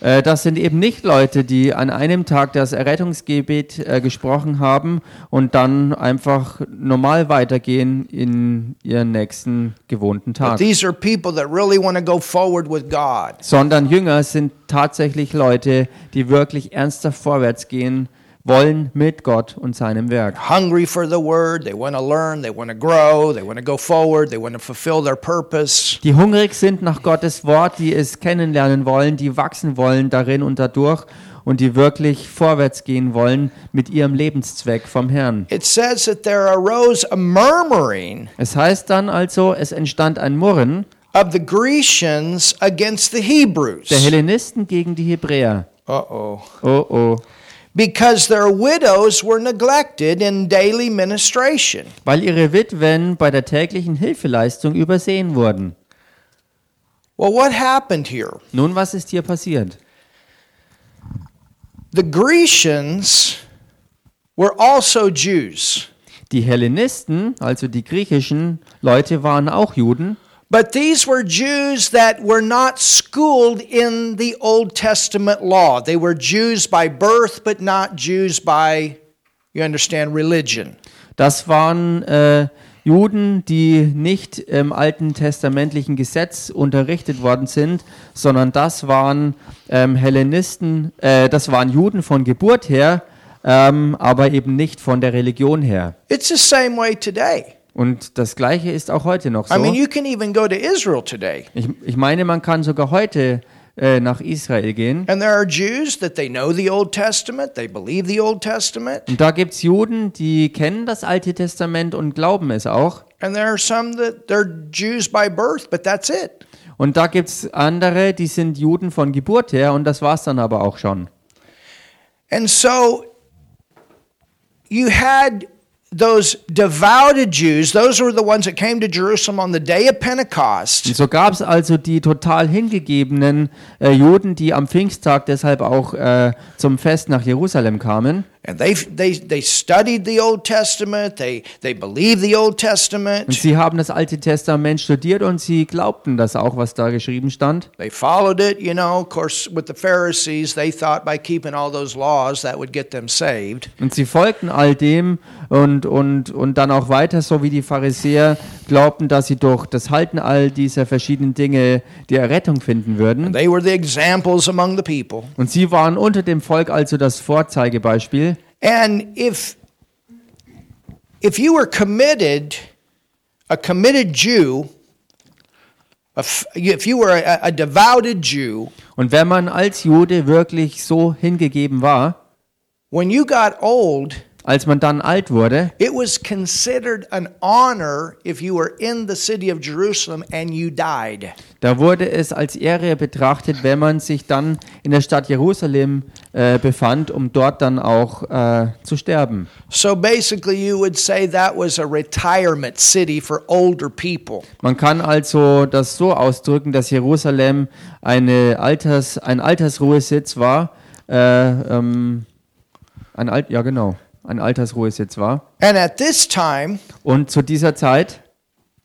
Äh, 0.03 0.21
Das 0.21 0.43
sind 0.43 0.57
eben 0.57 0.79
nicht 0.79 1.03
Leute, 1.03 1.43
die 1.43 1.73
an 1.73 1.89
einem 1.89 2.25
Tag 2.25 2.53
das 2.53 2.73
Errettungsgebet 2.73 3.79
äh, 3.79 4.01
gesprochen 4.01 4.59
haben 4.59 5.01
und 5.29 5.55
dann 5.55 5.93
einfach 5.93 6.61
normal 6.69 7.29
weitergehen 7.29 8.05
in 8.07 8.75
ihren 8.83 9.11
nächsten 9.11 9.75
gewohnten 9.87 10.33
Tag. 10.33 10.57
these 10.57 10.85
are 10.85 10.93
people 10.93 11.33
that 11.33 11.47
really 11.49 11.81
want 11.81 11.97
to 11.97 12.03
go 12.03 12.19
forward 12.19 12.69
with 12.69 12.83
God. 12.89 13.35
Sondern 13.41 13.89
Jünger 13.89 14.23
sind 14.23 14.51
tatsächlich 14.67 15.31
Leute, 15.33 15.87
die 16.13 16.27
wirklich 16.29 16.73
ernsthaft 16.73 17.21
vorwärts 17.21 17.67
gehen 17.69 18.09
wollen 18.45 18.91
mit 18.93 19.23
Gott 19.23 19.55
und 19.57 19.73
seinem 19.75 20.11
Werk. 20.11 20.49
Hungry 20.49 20.85
for 20.85 21.07
the 21.07 21.15
word, 21.15 21.63
they 21.63 21.73
want 21.73 21.95
to 21.95 22.05
learn, 22.05 22.41
they 22.41 22.53
want 22.53 22.69
to 22.69 22.75
grow, 22.75 23.31
they 23.31 23.45
want 23.45 23.57
to 23.57 23.63
go 23.63 23.77
forward, 23.77 24.29
they 24.29 24.41
want 24.41 24.53
to 24.53 24.59
fulfill 24.59 25.01
their 25.01 25.15
purpose. 25.15 25.97
Die 26.03 26.13
hungrig 26.13 26.53
sind 26.53 26.81
nach 26.81 27.01
Gottes 27.01 27.45
Wort, 27.45 27.79
die 27.79 27.95
es 27.95 28.19
kennenlernen 28.19 28.85
wollen, 28.85 29.15
die 29.15 29.37
wachsen 29.37 29.77
wollen 29.77 30.09
darin 30.09 30.43
und 30.43 30.59
dadurch 30.59 31.05
und 31.45 31.61
die 31.61 31.75
wirklich 31.75 32.27
vorwärts 32.27 32.83
gehen 32.83 33.13
wollen 33.13 33.51
mit 33.71 33.89
ihrem 33.89 34.13
Lebenszweck 34.13 34.87
vom 34.87 35.07
Herrn. 35.09 35.45
It 35.49 35.63
says 35.63 36.03
that 36.05 36.23
there 36.23 36.49
arose 36.49 37.09
a 37.11 37.15
murmuring 37.15 38.27
Es 38.37 38.55
heißt 38.55 38.89
dann 38.89 39.09
also, 39.09 39.53
es 39.53 39.71
entstand 39.71 40.19
ein 40.19 40.35
Murren 40.37 40.85
der 41.13 41.31
Hellenisten 43.99 44.67
gegen 44.67 44.95
die 44.95 45.03
Hebräer. 45.03 45.67
Uh-oh. 45.87 46.41
Oh 46.63 46.85
oh. 46.89 47.17
Because 47.75 48.27
their 48.27 48.49
widows 48.49 49.23
were 49.23 49.39
neglected 49.39 50.21
in 50.21 50.47
daily 50.47 50.89
ministration. 50.89 51.87
Weil 52.05 52.23
ihre 52.23 52.53
Witwen 52.53 53.17
bei 53.17 53.31
der 53.31 53.45
täglichen 53.45 53.95
Hilfeleistung 53.95 54.75
übersehen 54.75 55.33
wurden. 55.33 55.75
Well, 57.17 57.33
what 57.33 57.51
happened 57.51 58.07
here? 58.07 58.39
Nun, 58.51 58.75
was 58.75 58.93
ist 58.93 59.09
hier 59.09 59.21
passiert? 59.21 59.77
The 61.95 62.03
Grecians 62.03 63.37
were 64.35 64.53
also 64.57 65.09
Jews, 65.09 65.89
Die 66.31 66.41
Hellenisten, 66.41 67.35
also 67.39 67.67
die 67.67 67.83
griechischen 67.83 68.59
Leute, 68.81 69.21
waren 69.21 69.47
auch 69.47 69.75
Juden, 69.75 70.17
but 70.53 70.71
these 70.71 71.07
were 71.07 71.23
Jews 71.23 71.89
that 71.89 72.21
were 72.21 72.39
not 72.39 72.77
schooled 72.77 73.59
in 73.59 74.17
the 74.17 74.35
Old 74.39 74.75
Testament 74.75 75.43
law. 75.43 75.81
They 75.81 75.95
were 75.95 76.13
Jews 76.13 76.67
by 76.67 76.89
birth, 76.89 77.43
but 77.43 77.59
not 77.59 77.95
Jews 77.95 78.39
by, 78.39 78.97
you 79.53 79.63
understand, 79.63 80.13
religion. 80.13 80.75
Das 81.15 81.47
waren 81.47 82.03
äh, 82.03 82.49
Juden, 82.83 83.43
die 83.45 83.81
nicht 83.95 84.37
im 84.37 84.73
alten 84.73 85.15
testamentlichen 85.15 85.95
Gesetz 85.95 86.51
unterrichtet 86.51 87.23
worden 87.23 87.47
sind, 87.47 87.83
sondern 88.13 88.51
das 88.51 88.87
waren 88.87 89.33
ähm, 89.69 89.95
Hellenisten, 89.95 90.91
äh, 90.97 91.29
das 91.29 91.51
waren 91.51 91.69
Juden 91.69 92.03
von 92.03 92.23
Geburt 92.25 92.69
her, 92.69 93.01
ähm, 93.43 93.95
aber 93.97 94.31
eben 94.31 94.55
nicht 94.55 94.79
von 94.79 95.01
der 95.01 95.13
Religion 95.13 95.63
her. 95.63 95.95
It's 96.09 96.27
the 96.27 96.37
same 96.37 96.77
way 96.77 96.95
today. 96.95 97.55
Und 97.73 98.17
das 98.19 98.35
Gleiche 98.35 98.71
ist 98.71 98.91
auch 98.91 99.03
heute 99.03 99.31
noch 99.31 99.49
I 99.49 99.57
mean, 99.59 99.73
so. 99.73 99.79
you 99.81 99.87
can 99.87 100.05
even 100.05 100.31
go 100.33 100.47
to 100.47 100.55
Israel 100.55 101.01
today. 101.01 101.45
Ich, 101.55 101.67
ich 101.83 101.97
meine, 101.97 102.23
man 102.23 102.41
kann 102.41 102.61
sogar 102.61 102.91
heute 102.91 103.41
äh, 103.75 103.99
nach 103.99 104.21
Israel 104.21 104.73
gehen. 104.73 105.05
And 105.09 105.19
there 105.19 105.33
are 105.33 105.47
Jews 105.47 105.97
that 105.97 106.13
they 106.13 106.29
know 106.29 106.51
the 106.51 106.69
Old 106.69 106.91
Testament, 106.91 107.55
they 107.55 107.67
believe 107.67 108.07
the 108.07 108.21
Old 108.21 108.41
Testament, 108.41 109.01
Und 109.07 109.19
da 109.19 109.31
gibt 109.31 109.53
es 109.53 109.63
Juden, 109.63 110.13
die 110.13 110.53
kennen 110.53 110.85
das 110.85 111.03
Alte 111.03 111.33
Testament 111.33 111.95
und 111.95 112.13
glauben 112.13 112.51
es 112.51 112.67
auch. 112.67 113.03
and 113.21 113.33
there 113.33 113.47
are 113.47 113.57
some 113.57 113.95
that 113.95 114.27
they're 114.27 114.69
Jews 114.71 115.09
by 115.09 115.27
birth, 115.29 115.69
but 115.71 115.83
that's 115.83 116.09
it. 116.09 116.45
Und 116.77 116.97
da 116.97 117.07
gibt 117.07 117.29
es 117.29 117.51
andere, 117.53 118.13
die 118.13 118.27
sind 118.27 118.57
Juden 118.57 118.91
von 118.91 119.11
Geburt 119.11 119.53
her 119.53 119.73
und 119.73 119.85
das 119.85 120.01
war 120.01 120.15
es 120.15 120.23
dann 120.23 120.37
aber 120.37 120.61
auch 120.61 120.77
schon. 120.77 121.09
And 122.29 122.47
so 122.49 123.05
you 124.69 124.89
had 124.89 125.45
those 125.93 126.37
devoted 126.47 127.31
Jews, 127.31 127.71
those 127.71 128.01
were 128.01 128.11
the 128.11 128.23
ones 128.23 128.45
that 128.45 128.55
came 128.55 128.79
to 128.81 128.87
Jerusalem 128.87 129.39
on 129.39 129.53
the 129.53 129.59
day 129.59 129.87
of 129.87 129.99
Pentecost. 129.99 130.87
Und 130.87 130.95
so 130.95 131.07
gab 131.07 131.33
es 131.33 131.41
also 131.41 131.77
die 131.77 132.01
total 132.01 132.47
hingegebenen 132.47 133.49
äh, 133.79 133.91
Juden, 133.91 134.35
die 134.35 134.53
am 134.53 134.67
Pfingsttag 134.67 135.25
deshalb 135.25 135.61
auch 135.61 135.93
äh, 135.93 136.33
zum 136.57 136.77
Fest 136.77 137.09
nach 137.09 137.21
Jerusalem 137.21 137.79
kamen. 137.79 138.25
And 138.45 138.59
they, 138.59 138.73
they, 138.73 139.13
they 139.13 139.41
studied 139.41 140.05
the 140.05 140.19
Old 140.19 140.43
Testament, 140.43 141.15
they, 141.15 141.43
they 141.61 141.73
believed 141.73 142.21
the 142.21 142.35
Old 142.35 142.55
Und 142.55 142.57
Testament, 142.57 143.33
sie 143.33 143.55
haben 143.55 143.77
das 143.77 143.89
Alte 143.89 144.19
Testament 144.19 144.81
studiert 144.81 145.21
und 145.23 145.39
sie 145.39 145.65
glaubten 145.65 146.17
das 146.17 146.35
auch, 146.35 146.57
was 146.57 146.73
da 146.73 146.89
geschrieben 146.89 147.31
stand. 147.31 147.69
they 147.77 147.89
followed 147.89 148.41
it, 148.41 148.59
you 148.59 148.73
know. 148.73 148.99
Of 148.99 149.09
course, 149.09 149.49
with 149.49 149.63
the 149.67 149.73
Pharisees, 149.73 150.55
they 150.55 150.71
thought 150.71 151.05
by 151.05 151.17
keeping 151.17 151.53
all 151.53 151.71
those 151.71 151.97
laws 151.97 152.41
that 152.41 152.57
would 152.57 152.73
get 152.73 152.91
them 152.91 153.07
saved. 153.07 153.69
Und 153.79 153.93
sie 153.93 154.05
folgten 154.05 154.49
all 154.49 154.75
dem 154.75 155.19
und, 155.47 155.85
und, 155.85 156.29
und 156.31 156.57
dann 156.57 156.69
auch 156.71 156.89
weiter, 156.89 157.21
so 157.21 157.41
wie 157.43 157.49
die 157.49 157.61
Pharisäer 157.61 158.37
glaubten, 158.67 159.07
dass 159.07 159.27
sie 159.27 159.37
durch 159.37 159.67
das 159.67 159.89
Halten 159.89 160.19
all 160.19 160.51
dieser 160.51 160.85
verschiedenen 160.85 161.33
Dinge 161.33 161.81
die 162.09 162.15
Errettung 162.15 162.59
finden 162.59 162.97
würden. 162.97 163.31
They 163.31 163.49
were 163.49 163.61
the 163.61 163.71
examples 163.71 164.49
among 164.49 164.75
the 164.75 164.83
people. 164.83 165.27
Und 165.37 165.49
sie 165.49 165.71
waren 165.71 165.97
unter 165.97 166.23
dem 166.23 166.41
Volk 166.41 166.69
also 166.69 166.97
das 166.97 167.21
Vorzeigebeispiel. 167.21 168.32
And 168.63 169.17
if 169.17 169.57
if 171.21 171.37
you 171.37 171.53
were 171.53 171.67
committed, 171.67 172.55
a 173.49 173.57
committed 173.57 174.13
Jew, 174.13 174.69
if 176.55 176.87
you 176.87 176.97
were 176.97 177.11
a, 177.11 177.39
a 177.43 177.51
devoted 177.51 178.21
Jew, 178.21 178.69
Und 178.95 179.11
wenn 179.11 179.27
man 179.27 179.49
als 179.49 179.83
Jude 179.83 180.27
wirklich 180.27 180.83
so 180.83 181.13
hingegeben 181.13 181.81
war, 181.81 182.15
when 182.91 183.09
you 183.09 183.25
got 183.25 183.61
old, 183.61 184.15
als 184.43 184.65
man 184.65 184.79
dann 184.79 185.01
alt 185.01 185.31
wurde, 185.31 185.71
it 185.77 185.91
was 185.91 186.21
considered 186.21 187.11
an 187.11 187.29
honor 187.41 188.15
if 188.25 188.41
you 188.41 188.55
were 188.55 188.73
in 188.79 189.07
the 189.07 189.15
city 189.15 189.51
of 189.51 189.59
Jerusalem 189.61 190.23
and 190.31 190.53
you 190.53 190.69
died. 190.69 191.33
da 191.63 191.77
wurde 191.77 192.11
es 192.11 192.33
als 192.33 192.57
Ehre 192.57 192.97
betrachtet, 192.97 193.63
wenn 193.63 193.79
man 193.79 194.01
sich 194.01 194.25
dann 194.25 194.57
in 194.83 194.91
der 194.91 194.99
Stadt 194.99 195.29
Jerusalem 195.29 196.03
äh, 196.33 196.59
befand, 196.59 197.09
um 197.09 197.31
dort 197.31 197.61
dann 197.61 197.79
auch 197.79 198.29
äh, 198.29 198.67
zu 198.83 198.97
sterben. 198.97 199.47
So 199.69 199.95
basically, 199.95 200.67
you 200.67 200.77
would 200.77 200.97
say 200.97 201.25
that 201.25 201.55
was 201.55 201.79
a 201.79 201.85
retirement 201.85 202.77
city 202.77 203.21
for 203.21 203.43
older 203.47 203.89
people. 203.89 204.41
Man 204.61 204.75
kann 204.75 204.99
also 204.99 205.65
das 205.65 205.95
so 205.95 206.13
ausdrücken, 206.13 206.73
dass 206.73 206.89
Jerusalem 206.89 207.69
eine 208.01 208.57
Alters, 208.59 209.17
ein 209.17 209.39
Altersruhesitz 209.39 210.35
war. 210.35 210.73
Äh, 211.07 211.15
ähm, 211.15 212.25
ein 213.15 213.29
Alt, 213.29 213.49
ja 213.49 213.61
genau, 213.61 213.95
ein 214.23 214.39
Altersruhesitz 214.39 215.17
war. 215.17 215.47
And 215.61 215.77
at 215.77 215.97
this 215.97 216.27
time, 216.27 216.79
Und 217.03 217.29
zu 217.29 217.41
dieser 217.41 217.75
Zeit, 217.75 218.21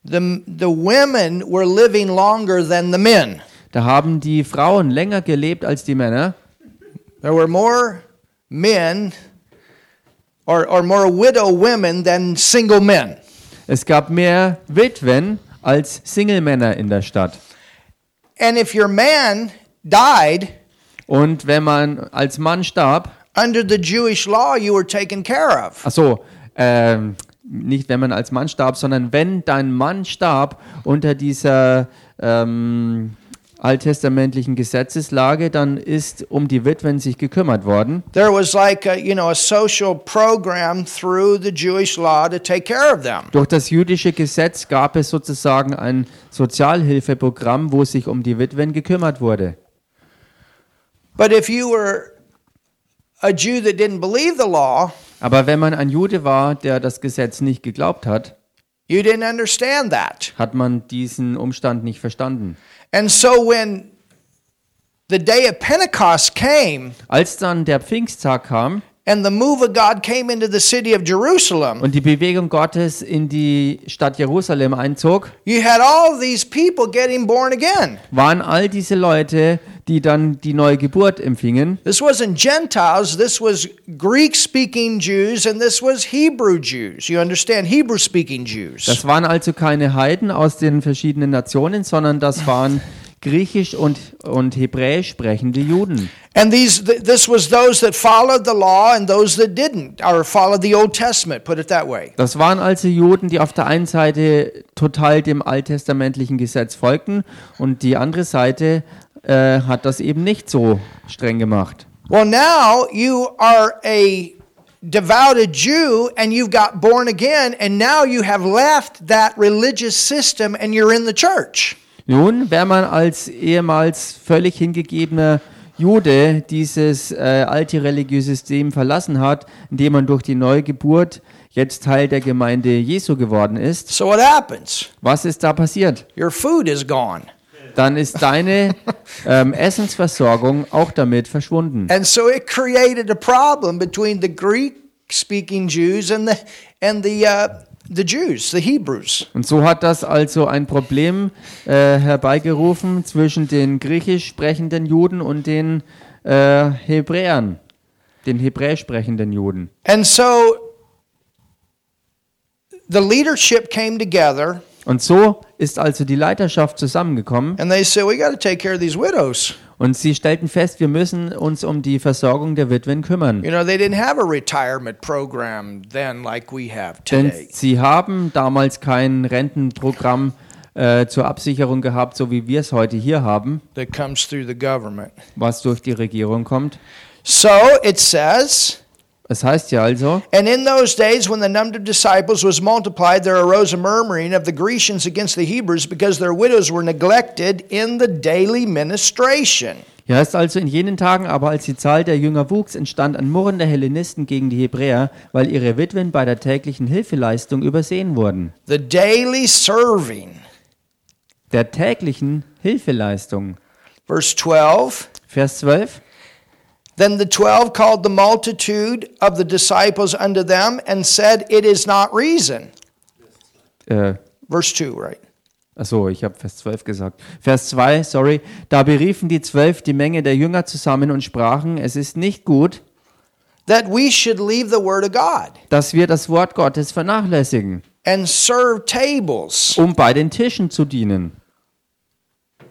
the, 0.04 0.42
the 0.46 0.66
women 0.66 1.42
were 1.42 1.64
living 1.64 2.08
longer 2.08 2.66
than 2.66 2.92
the 2.92 2.98
men. 2.98 3.40
da 3.72 3.84
haben 3.84 4.20
die 4.20 4.44
Frauen 4.44 4.90
länger 4.90 5.22
gelebt 5.22 5.64
als 5.64 5.84
die 5.84 5.94
Männer. 5.94 6.34
There 7.20 7.34
were 7.34 7.48
more 7.48 8.00
men 8.48 9.12
or, 10.46 10.66
or 10.68 10.82
more 10.82 11.06
widow 11.08 11.50
women 11.50 12.04
than 12.04 12.36
single 12.36 12.80
men. 12.80 13.16
Es 13.66 13.84
gab 13.84 14.08
mehr 14.08 14.58
Witwen 14.68 15.38
als 15.60 16.00
Single-Männer 16.04 16.76
in 16.78 16.88
der 16.88 17.02
Stadt. 17.02 17.38
And 18.38 18.56
if 18.56 18.74
your 18.74 18.88
man 18.88 19.50
died, 19.82 20.48
Und 21.06 21.46
wenn 21.46 21.64
man 21.64 21.98
als 22.12 22.38
Mann 22.38 22.64
starb, 22.64 23.10
under 23.42 23.62
the 23.66 23.78
Jewish 23.80 24.26
law, 24.26 24.56
you 24.56 24.74
were 24.74 24.86
taken 24.86 25.22
care 25.22 25.66
of. 25.66 25.80
ach 25.84 25.92
so, 25.92 26.24
ähm, 26.56 27.16
nicht 27.42 27.88
wenn 27.88 28.00
man 28.00 28.12
als 28.12 28.32
Mann 28.32 28.48
starb, 28.48 28.76
sondern 28.76 29.12
wenn 29.12 29.44
dein 29.44 29.72
Mann 29.72 30.04
starb 30.04 30.60
unter 30.84 31.14
dieser 31.14 31.88
ähm, 32.20 33.16
alttestamentlichen 33.58 34.54
Gesetzeslage, 34.54 35.50
dann 35.50 35.76
ist 35.78 36.26
um 36.30 36.46
die 36.46 36.64
Witwen 36.64 36.98
sich 36.98 37.18
gekümmert 37.18 37.64
worden. 37.64 38.02
There 38.12 38.32
was 38.32 38.52
like 38.52 38.86
a, 38.86 38.94
you 38.94 39.14
know 39.14 39.28
a 39.28 39.34
social 39.34 39.94
program 39.94 40.84
through 40.84 41.42
the 41.42 41.50
Jewish 41.50 41.96
law 41.96 42.28
to 42.28 42.38
take 42.38 42.62
care 42.62 42.94
of 42.94 43.02
them. 43.02 43.22
Durch 43.32 43.46
das 43.48 43.70
jüdische 43.70 44.12
Gesetz 44.12 44.68
gab 44.68 44.96
es 44.96 45.10
sozusagen 45.10 45.74
ein 45.74 46.06
Sozialhilfeprogramm, 46.30 47.72
wo 47.72 47.84
sich 47.84 48.06
um 48.06 48.22
die 48.22 48.38
Witwen 48.38 48.72
gekümmert 48.72 49.20
wurde. 49.20 49.56
But 51.16 51.32
if 51.32 51.48
you 51.48 51.68
were 51.70 52.17
a 53.20 53.30
Jew 53.30 53.60
that 53.62 53.76
didn't 53.78 54.00
believe 54.00 54.36
the 54.38 54.48
law, 54.48 54.92
Aber 55.20 55.46
wenn 55.46 55.58
man 55.58 55.74
ein 55.74 55.88
Jude 55.88 56.22
war, 56.24 56.54
der 56.54 56.78
das 56.80 57.00
Gesetz 57.00 57.40
nicht 57.40 57.62
geglaubt 57.62 58.06
hat, 58.06 58.36
you 58.88 59.00
didn't 59.00 59.28
understand 59.28 59.92
that. 59.92 60.32
hat 60.38 60.54
man 60.54 60.86
diesen 60.88 61.36
Umstand 61.36 61.82
nicht 61.84 62.00
verstanden. 62.00 62.56
And 62.92 63.10
so 63.10 63.28
when 63.48 63.90
the 65.10 65.18
day 65.18 65.48
of 65.48 65.58
Pentecost 65.58 66.34
came 66.34 66.92
Als 67.08 67.36
dann 67.36 67.64
der 67.64 67.80
Pfingsttag 67.80 68.44
kam 68.44 68.82
and 69.06 69.24
the 69.24 69.30
move 69.30 69.62
of 69.62 69.72
God 69.72 70.02
came 70.02 70.30
into 70.30 70.46
the 70.46 70.60
city 70.60 70.94
of 70.94 71.00
Jerusalem, 71.06 71.80
und 71.80 71.94
die 71.94 72.00
Bewegung 72.02 72.48
Gottes 72.50 73.00
in 73.00 73.28
die 73.28 73.80
Stadt 73.86 74.18
Jerusalem 74.18 74.74
einzog, 74.74 75.32
you 75.46 75.62
had 75.62 75.80
all 75.80 76.20
these 76.20 76.46
people 76.46 76.86
getting 76.90 77.26
born 77.26 77.52
again. 77.52 77.98
waren 78.10 78.42
all 78.42 78.68
diese 78.68 78.94
Leute, 78.94 79.60
die 79.88 80.00
dann 80.00 80.40
die 80.40 80.54
neue 80.54 80.76
Geburt 80.76 81.18
empfingen. 81.18 81.78
This 81.84 82.00
wasn't 82.00 82.34
Gentiles, 82.34 83.16
this 83.16 83.40
was 83.40 83.68
Greek 83.96 84.36
speaking 84.36 85.00
Jews, 85.00 85.46
and 85.46 85.60
this 85.60 85.82
was 85.82 86.04
Hebrew 86.12 86.58
Jews. 86.58 87.08
You 87.08 87.20
understand? 87.20 87.66
Hebrew 87.66 87.98
speaking 87.98 88.44
Jews. 88.44 88.84
Das 88.84 89.04
waren 89.04 89.24
also 89.24 89.52
keine 89.52 89.94
Heiden 89.94 90.30
aus 90.30 90.58
den 90.58 90.82
verschiedenen 90.82 91.30
Nationen, 91.30 91.84
sondern 91.84 92.20
das 92.20 92.46
waren 92.46 92.80
griechisch 93.20 93.74
und, 93.74 93.98
und 94.22 94.56
hebräisch 94.56 95.08
sprechende 95.08 95.60
Juden. 95.60 96.08
And 96.34 96.52
these 96.52 96.84
th- 96.84 97.02
this 97.02 97.28
was 97.28 97.48
those 97.48 97.84
that 97.84 97.96
followed 97.96 98.44
the 98.44 98.54
law 98.54 98.94
and 98.94 99.08
those 99.08 99.36
that 99.40 99.58
didn't, 99.58 100.00
or 100.04 100.22
followed 100.22 100.62
the 100.62 100.74
Old 100.74 100.92
Testament, 100.94 101.44
put 101.44 101.58
it 101.58 101.66
that 101.68 101.88
way. 101.88 102.12
Das 102.16 102.38
waren 102.38 102.60
also 102.60 102.86
Juden, 102.86 103.28
die 103.28 103.40
auf 103.40 103.52
der 103.52 103.66
einen 103.66 103.86
Seite 103.86 104.64
total 104.76 105.22
dem 105.22 105.42
alttestamentlichen 105.42 106.38
Gesetz 106.38 106.76
folgten 106.76 107.24
und 107.58 107.82
die 107.82 107.96
andere 107.96 108.22
Seite 108.22 108.84
äh, 109.28 109.60
hat 109.60 109.84
das 109.84 110.00
eben 110.00 110.24
nicht 110.24 110.50
so 110.50 110.80
streng 111.06 111.38
gemacht. 111.38 111.86
Well, 112.08 112.24
now 112.24 112.86
you 112.92 113.28
are 113.38 113.74
a 113.84 114.30
devoted 114.82 115.52
Jew 115.54 116.08
and 116.16 116.32
you've 116.32 116.50
got 116.50 116.80
born 116.80 117.08
again, 117.08 117.54
and 117.60 117.78
now 117.78 118.04
you 118.04 118.22
have 118.22 118.44
left 118.44 119.06
that 119.06 119.34
religious 119.36 119.94
system 119.94 120.54
and 120.58 120.74
you're 120.74 120.92
in 120.94 121.04
the 121.06 121.12
church. 121.12 121.76
Nun, 122.06 122.50
wenn 122.50 122.68
man 122.68 122.84
als 122.84 123.28
ehemals 123.28 124.14
völlig 124.24 124.56
hingegebener 124.56 125.40
Jude 125.76 126.42
dieses 126.48 127.12
äh, 127.12 127.44
alte 127.46 127.82
religiöse 127.84 128.30
System 128.30 128.72
verlassen 128.72 129.20
hat, 129.20 129.44
indem 129.70 129.92
man 129.92 130.06
durch 130.06 130.22
die 130.22 130.34
Neugeburt 130.34 131.20
jetzt 131.50 131.84
Teil 131.84 132.08
der 132.08 132.20
Gemeinde 132.20 132.70
Jesu 132.78 133.16
geworden 133.16 133.56
ist, 133.58 133.88
So 133.90 134.06
what 134.06 134.20
happens? 134.20 134.88
was 135.02 135.24
ist 135.26 135.44
da 135.44 135.52
passiert? 135.52 136.06
Your 136.18 136.30
food 136.30 136.66
is 136.68 136.86
gone. 136.86 137.22
Dann 137.78 137.96
ist 137.96 138.20
deine 138.20 138.74
ähm, 139.24 139.52
Essensversorgung 139.52 140.66
auch 140.72 140.90
damit 140.90 141.28
verschwunden. 141.28 141.86
And 141.90 142.04
so 142.04 142.28
it 142.28 142.48
created 142.48 143.08
a 143.08 143.14
problem 143.14 143.78
between 143.78 144.20
the 144.20 144.34
Greek 144.34 144.74
speaking 145.08 145.68
Jews 145.68 146.10
and 146.10 146.28
the 146.28 146.34
and 146.84 147.04
the 147.04 147.24
uh, 147.24 147.48
the 147.88 148.02
Jews, 148.02 148.50
the 148.50 148.60
Hebrews. 148.60 149.28
Und 149.32 149.46
so 149.46 149.62
hat 149.62 149.84
das 149.84 150.02
also 150.02 150.48
ein 150.48 150.66
Problem 150.66 151.30
äh, 151.66 151.98
herbeigerufen 151.98 153.04
zwischen 153.04 153.46
den 153.46 153.78
griechisch 153.78 154.26
sprechenden 154.26 154.84
Juden 154.84 155.20
und 155.20 155.46
den 155.46 155.84
äh, 156.24 156.70
Hebräern, 156.70 157.60
den 158.26 158.40
hebräisch 158.40 158.80
sprechenden 158.80 159.32
Juden. 159.32 159.70
And 159.86 160.04
so 160.04 160.24
the 162.88 162.98
leadership 162.98 163.70
came 163.70 163.98
together 163.98 164.62
Und 164.88 165.02
so 165.02 165.42
ist 165.58 165.78
also 165.78 166.06
die 166.06 166.14
Leiterschaft 166.14 166.78
zusammengekommen 166.78 167.58
and 167.60 167.70
they 167.70 167.84
said 167.84 168.06
we 168.06 168.16
got 168.16 168.30
to 168.30 168.38
take 168.38 168.56
care 168.56 168.74
of 168.74 168.80
these 168.80 168.98
widows. 168.98 169.54
und 169.76 169.94
sie 169.94 170.14
stellten 170.14 170.48
fest, 170.48 170.80
wir 170.80 170.88
müssen 170.88 171.30
uns 171.30 171.62
um 171.62 171.82
die 171.82 171.98
Versorgung 171.98 172.54
der 172.54 172.70
Witwen 172.70 173.02
kümmern. 173.02 173.44
You 173.44 173.50
know, 173.50 173.62
they 173.64 173.76
didn't 173.76 174.02
have 174.02 174.18
a 174.18 174.24
retirement 174.24 175.02
program 175.02 175.82
then 175.92 176.22
like 176.22 176.50
we 176.50 176.70
have 176.74 177.02
Denn 177.10 177.30
sie 177.50 177.78
haben 177.78 178.30
damals 178.32 178.80
kein 178.80 179.26
Rentenprogramm 179.26 180.32
äh, 180.72 181.06
zur 181.06 181.26
Absicherung 181.26 181.82
gehabt, 181.82 182.16
so 182.16 182.30
wie 182.30 182.46
wir 182.46 182.60
es 182.60 182.72
heute 182.72 182.96
hier 182.96 183.20
haben, 183.22 183.60
That 183.74 183.92
comes 183.92 184.26
through 184.26 184.46
the 184.46 184.54
government. 184.58 185.12
was 185.36 185.60
durch 185.60 185.82
die 185.82 185.92
Regierung 185.92 186.44
kommt. 186.44 186.78
So 187.24 187.50
it 187.82 187.98
says, 187.98 188.82
Es 189.30 189.44
heißt 189.44 189.72
ja 189.72 189.82
also, 189.84 190.22
and 190.32 190.48
in 190.48 190.64
those 190.64 190.96
days 190.96 191.28
when 191.28 191.42
the 191.42 191.48
number 191.50 191.78
of 191.78 191.84
disciples 191.84 192.42
was 192.42 192.62
multiplied, 192.62 193.24
there 193.24 193.36
arose 193.36 193.74
a 193.74 193.76
murmuring 193.76 194.34
of 194.34 194.44
the 194.46 194.52
Grecians 194.52 195.06
against 195.06 195.34
the 195.34 195.44
Hebrews 195.44 195.86
because 195.86 196.18
their 196.18 196.32
widows 196.34 196.72
were 196.72 196.82
neglected 196.82 197.62
in 197.68 197.98
the 197.98 198.08
daily 198.08 198.64
ministration. 198.64 199.76
Hier 200.06 200.16
heißt 200.16 200.34
also, 200.34 200.58
in 200.58 200.66
jenen 200.66 200.96
Tagen 200.96 201.26
aber, 201.26 201.50
als 201.50 201.66
die 201.66 201.76
Zahl 201.76 202.02
der 202.02 202.16
Jünger 202.16 202.48
wuchs, 202.48 202.74
entstand 202.74 203.14
ein 203.18 203.30
Murren 203.30 203.58
der 203.58 203.66
Hellenisten 203.66 204.24
gegen 204.24 204.48
die 204.48 204.62
Hebräer, 204.62 205.10
weil 205.32 205.52
ihre 205.52 205.76
Witwen 205.76 206.10
bei 206.10 206.24
der 206.24 206.40
täglichen 206.40 206.86
Hilfeleistung 206.86 207.60
übersehen 207.60 208.16
wurden. 208.16 208.54
The 208.64 208.78
daily 208.78 209.46
serving. 209.46 210.30
Der 211.52 211.70
täglichen 211.70 212.44
Hilfeleistung. 212.62 213.58
Verse 214.06 214.34
12. 214.34 215.10
Vers 215.26 215.58
12. 215.58 216.00
Then 216.98 217.16
the 217.18 217.26
twelve 217.28 217.72
called 217.72 218.02
the 218.02 218.10
multitude 218.10 219.08
of 219.20 219.36
the 219.38 219.44
disciples 219.44 220.14
unto 220.14 220.42
them 220.42 220.80
and 220.86 221.06
said, 221.06 221.46
It 221.48 221.64
is 221.64 221.86
not 221.86 222.12
reason. 222.12 222.70
Äh, 223.86 224.14
Verse 224.50 224.72
2, 224.74 224.90
right? 224.98 225.18
Achso, 225.76 226.08
ich 226.08 226.24
habe 226.24 226.34
Vers 226.36 226.56
12 226.56 226.82
gesagt. 226.82 227.20
Vers 227.40 227.68
2, 227.68 228.02
sorry. 228.02 228.40
Da 228.68 228.82
beriefen 228.82 229.28
die 229.28 229.40
Zwölf 229.40 229.80
die 229.80 229.92
Menge 229.92 230.24
der 230.24 230.34
Jünger 230.34 230.66
zusammen 230.66 231.12
und 231.12 231.22
sprachen, 231.22 231.78
es 231.78 231.94
ist 231.96 232.16
nicht 232.16 232.44
gut, 232.44 232.82
That 233.66 233.86
we 233.86 234.10
should 234.10 234.40
leave 234.40 234.70
the 234.70 234.82
word 234.82 235.04
of 235.04 235.12
God 235.12 235.52
dass 235.68 235.92
wir 235.92 236.06
das 236.06 236.28
Wort 236.30 236.54
Gottes 236.54 236.90
vernachlässigen, 236.90 237.82
and 238.06 238.26
serve 238.26 238.84
tables. 238.86 239.76
um 239.76 239.94
bei 239.94 240.12
den 240.14 240.30
Tischen 240.30 240.70
zu 240.70 240.84
dienen. 240.86 241.32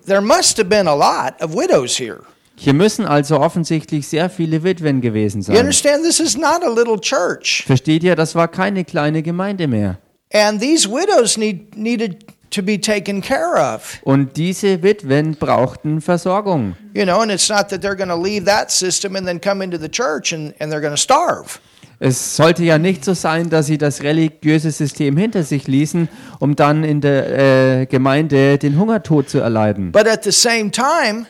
There 0.06 0.22
must 0.22 0.58
have 0.58 0.68
been 0.70 0.88
a 0.88 0.96
lot 0.96 1.40
of 1.42 1.54
widows 1.56 1.98
here. 1.98 2.24
Hier 2.60 2.74
müssen 2.74 3.06
also 3.06 3.40
offensichtlich 3.40 4.08
sehr 4.08 4.30
viele 4.30 4.64
Witwen 4.64 5.00
gewesen 5.02 5.42
You 5.42 5.44
sein. 5.54 5.58
understand? 5.58 6.04
This 6.04 6.20
is 6.20 6.36
not 6.38 6.64
a 6.64 6.70
little 6.70 7.00
church. 7.00 7.64
Versteht 7.68 8.04
ihr, 8.04 8.16
das 8.16 8.34
war 8.36 8.48
keine 8.48 8.84
kleine 8.84 9.22
Gemeinde 9.22 9.68
mehr. 9.68 10.00
And 10.34 10.60
these 10.60 10.90
widows 10.90 11.38
need, 11.38 11.78
needed 11.78 12.26
to 12.50 12.64
be 12.64 12.80
taken 12.82 13.22
care 13.22 13.56
of. 13.58 14.00
Und 14.04 14.36
diese 14.38 14.82
Witwen 14.82 15.36
brauchten 15.36 16.02
Versorgung. 16.02 16.76
You 16.94 17.04
know, 17.04 17.20
and 17.20 17.32
it's 17.32 17.48
not 17.50 17.70
that 17.70 17.82
they're 17.82 17.96
going 17.96 18.10
to 18.10 18.20
leave 18.22 18.46
that 18.46 18.72
system 18.72 19.16
and 19.16 19.28
then 19.28 19.40
come 19.40 19.64
into 19.64 19.78
the 19.78 19.90
church 19.90 20.34
and, 20.34 20.54
and 20.60 20.72
they're 20.72 20.82
going 20.82 20.94
to 20.96 20.98
starve. 21.02 21.60
Es 22.00 22.36
sollte 22.36 22.64
ja 22.64 22.78
nicht 22.78 23.04
so 23.04 23.16
sein, 23.16 23.50
dass 23.50 23.66
sie 23.66 23.80
das 23.80 24.04
religiöse 24.04 24.70
System 24.70 25.18
hinter 25.18 25.44
sich 25.44 25.68
ließen, 25.68 26.08
um 26.40 26.56
dann 26.56 26.84
in 26.84 27.02
der 27.02 27.80
äh, 27.82 27.86
Gemeinde 27.88 28.60
den 28.60 28.78
Hungertod 28.78 29.30
zu 29.30 29.40
erleiden. 29.40 29.92
But 29.92 30.08
at 30.08 30.24
the 30.24 30.32
same 30.32 30.70
time, 30.70 31.26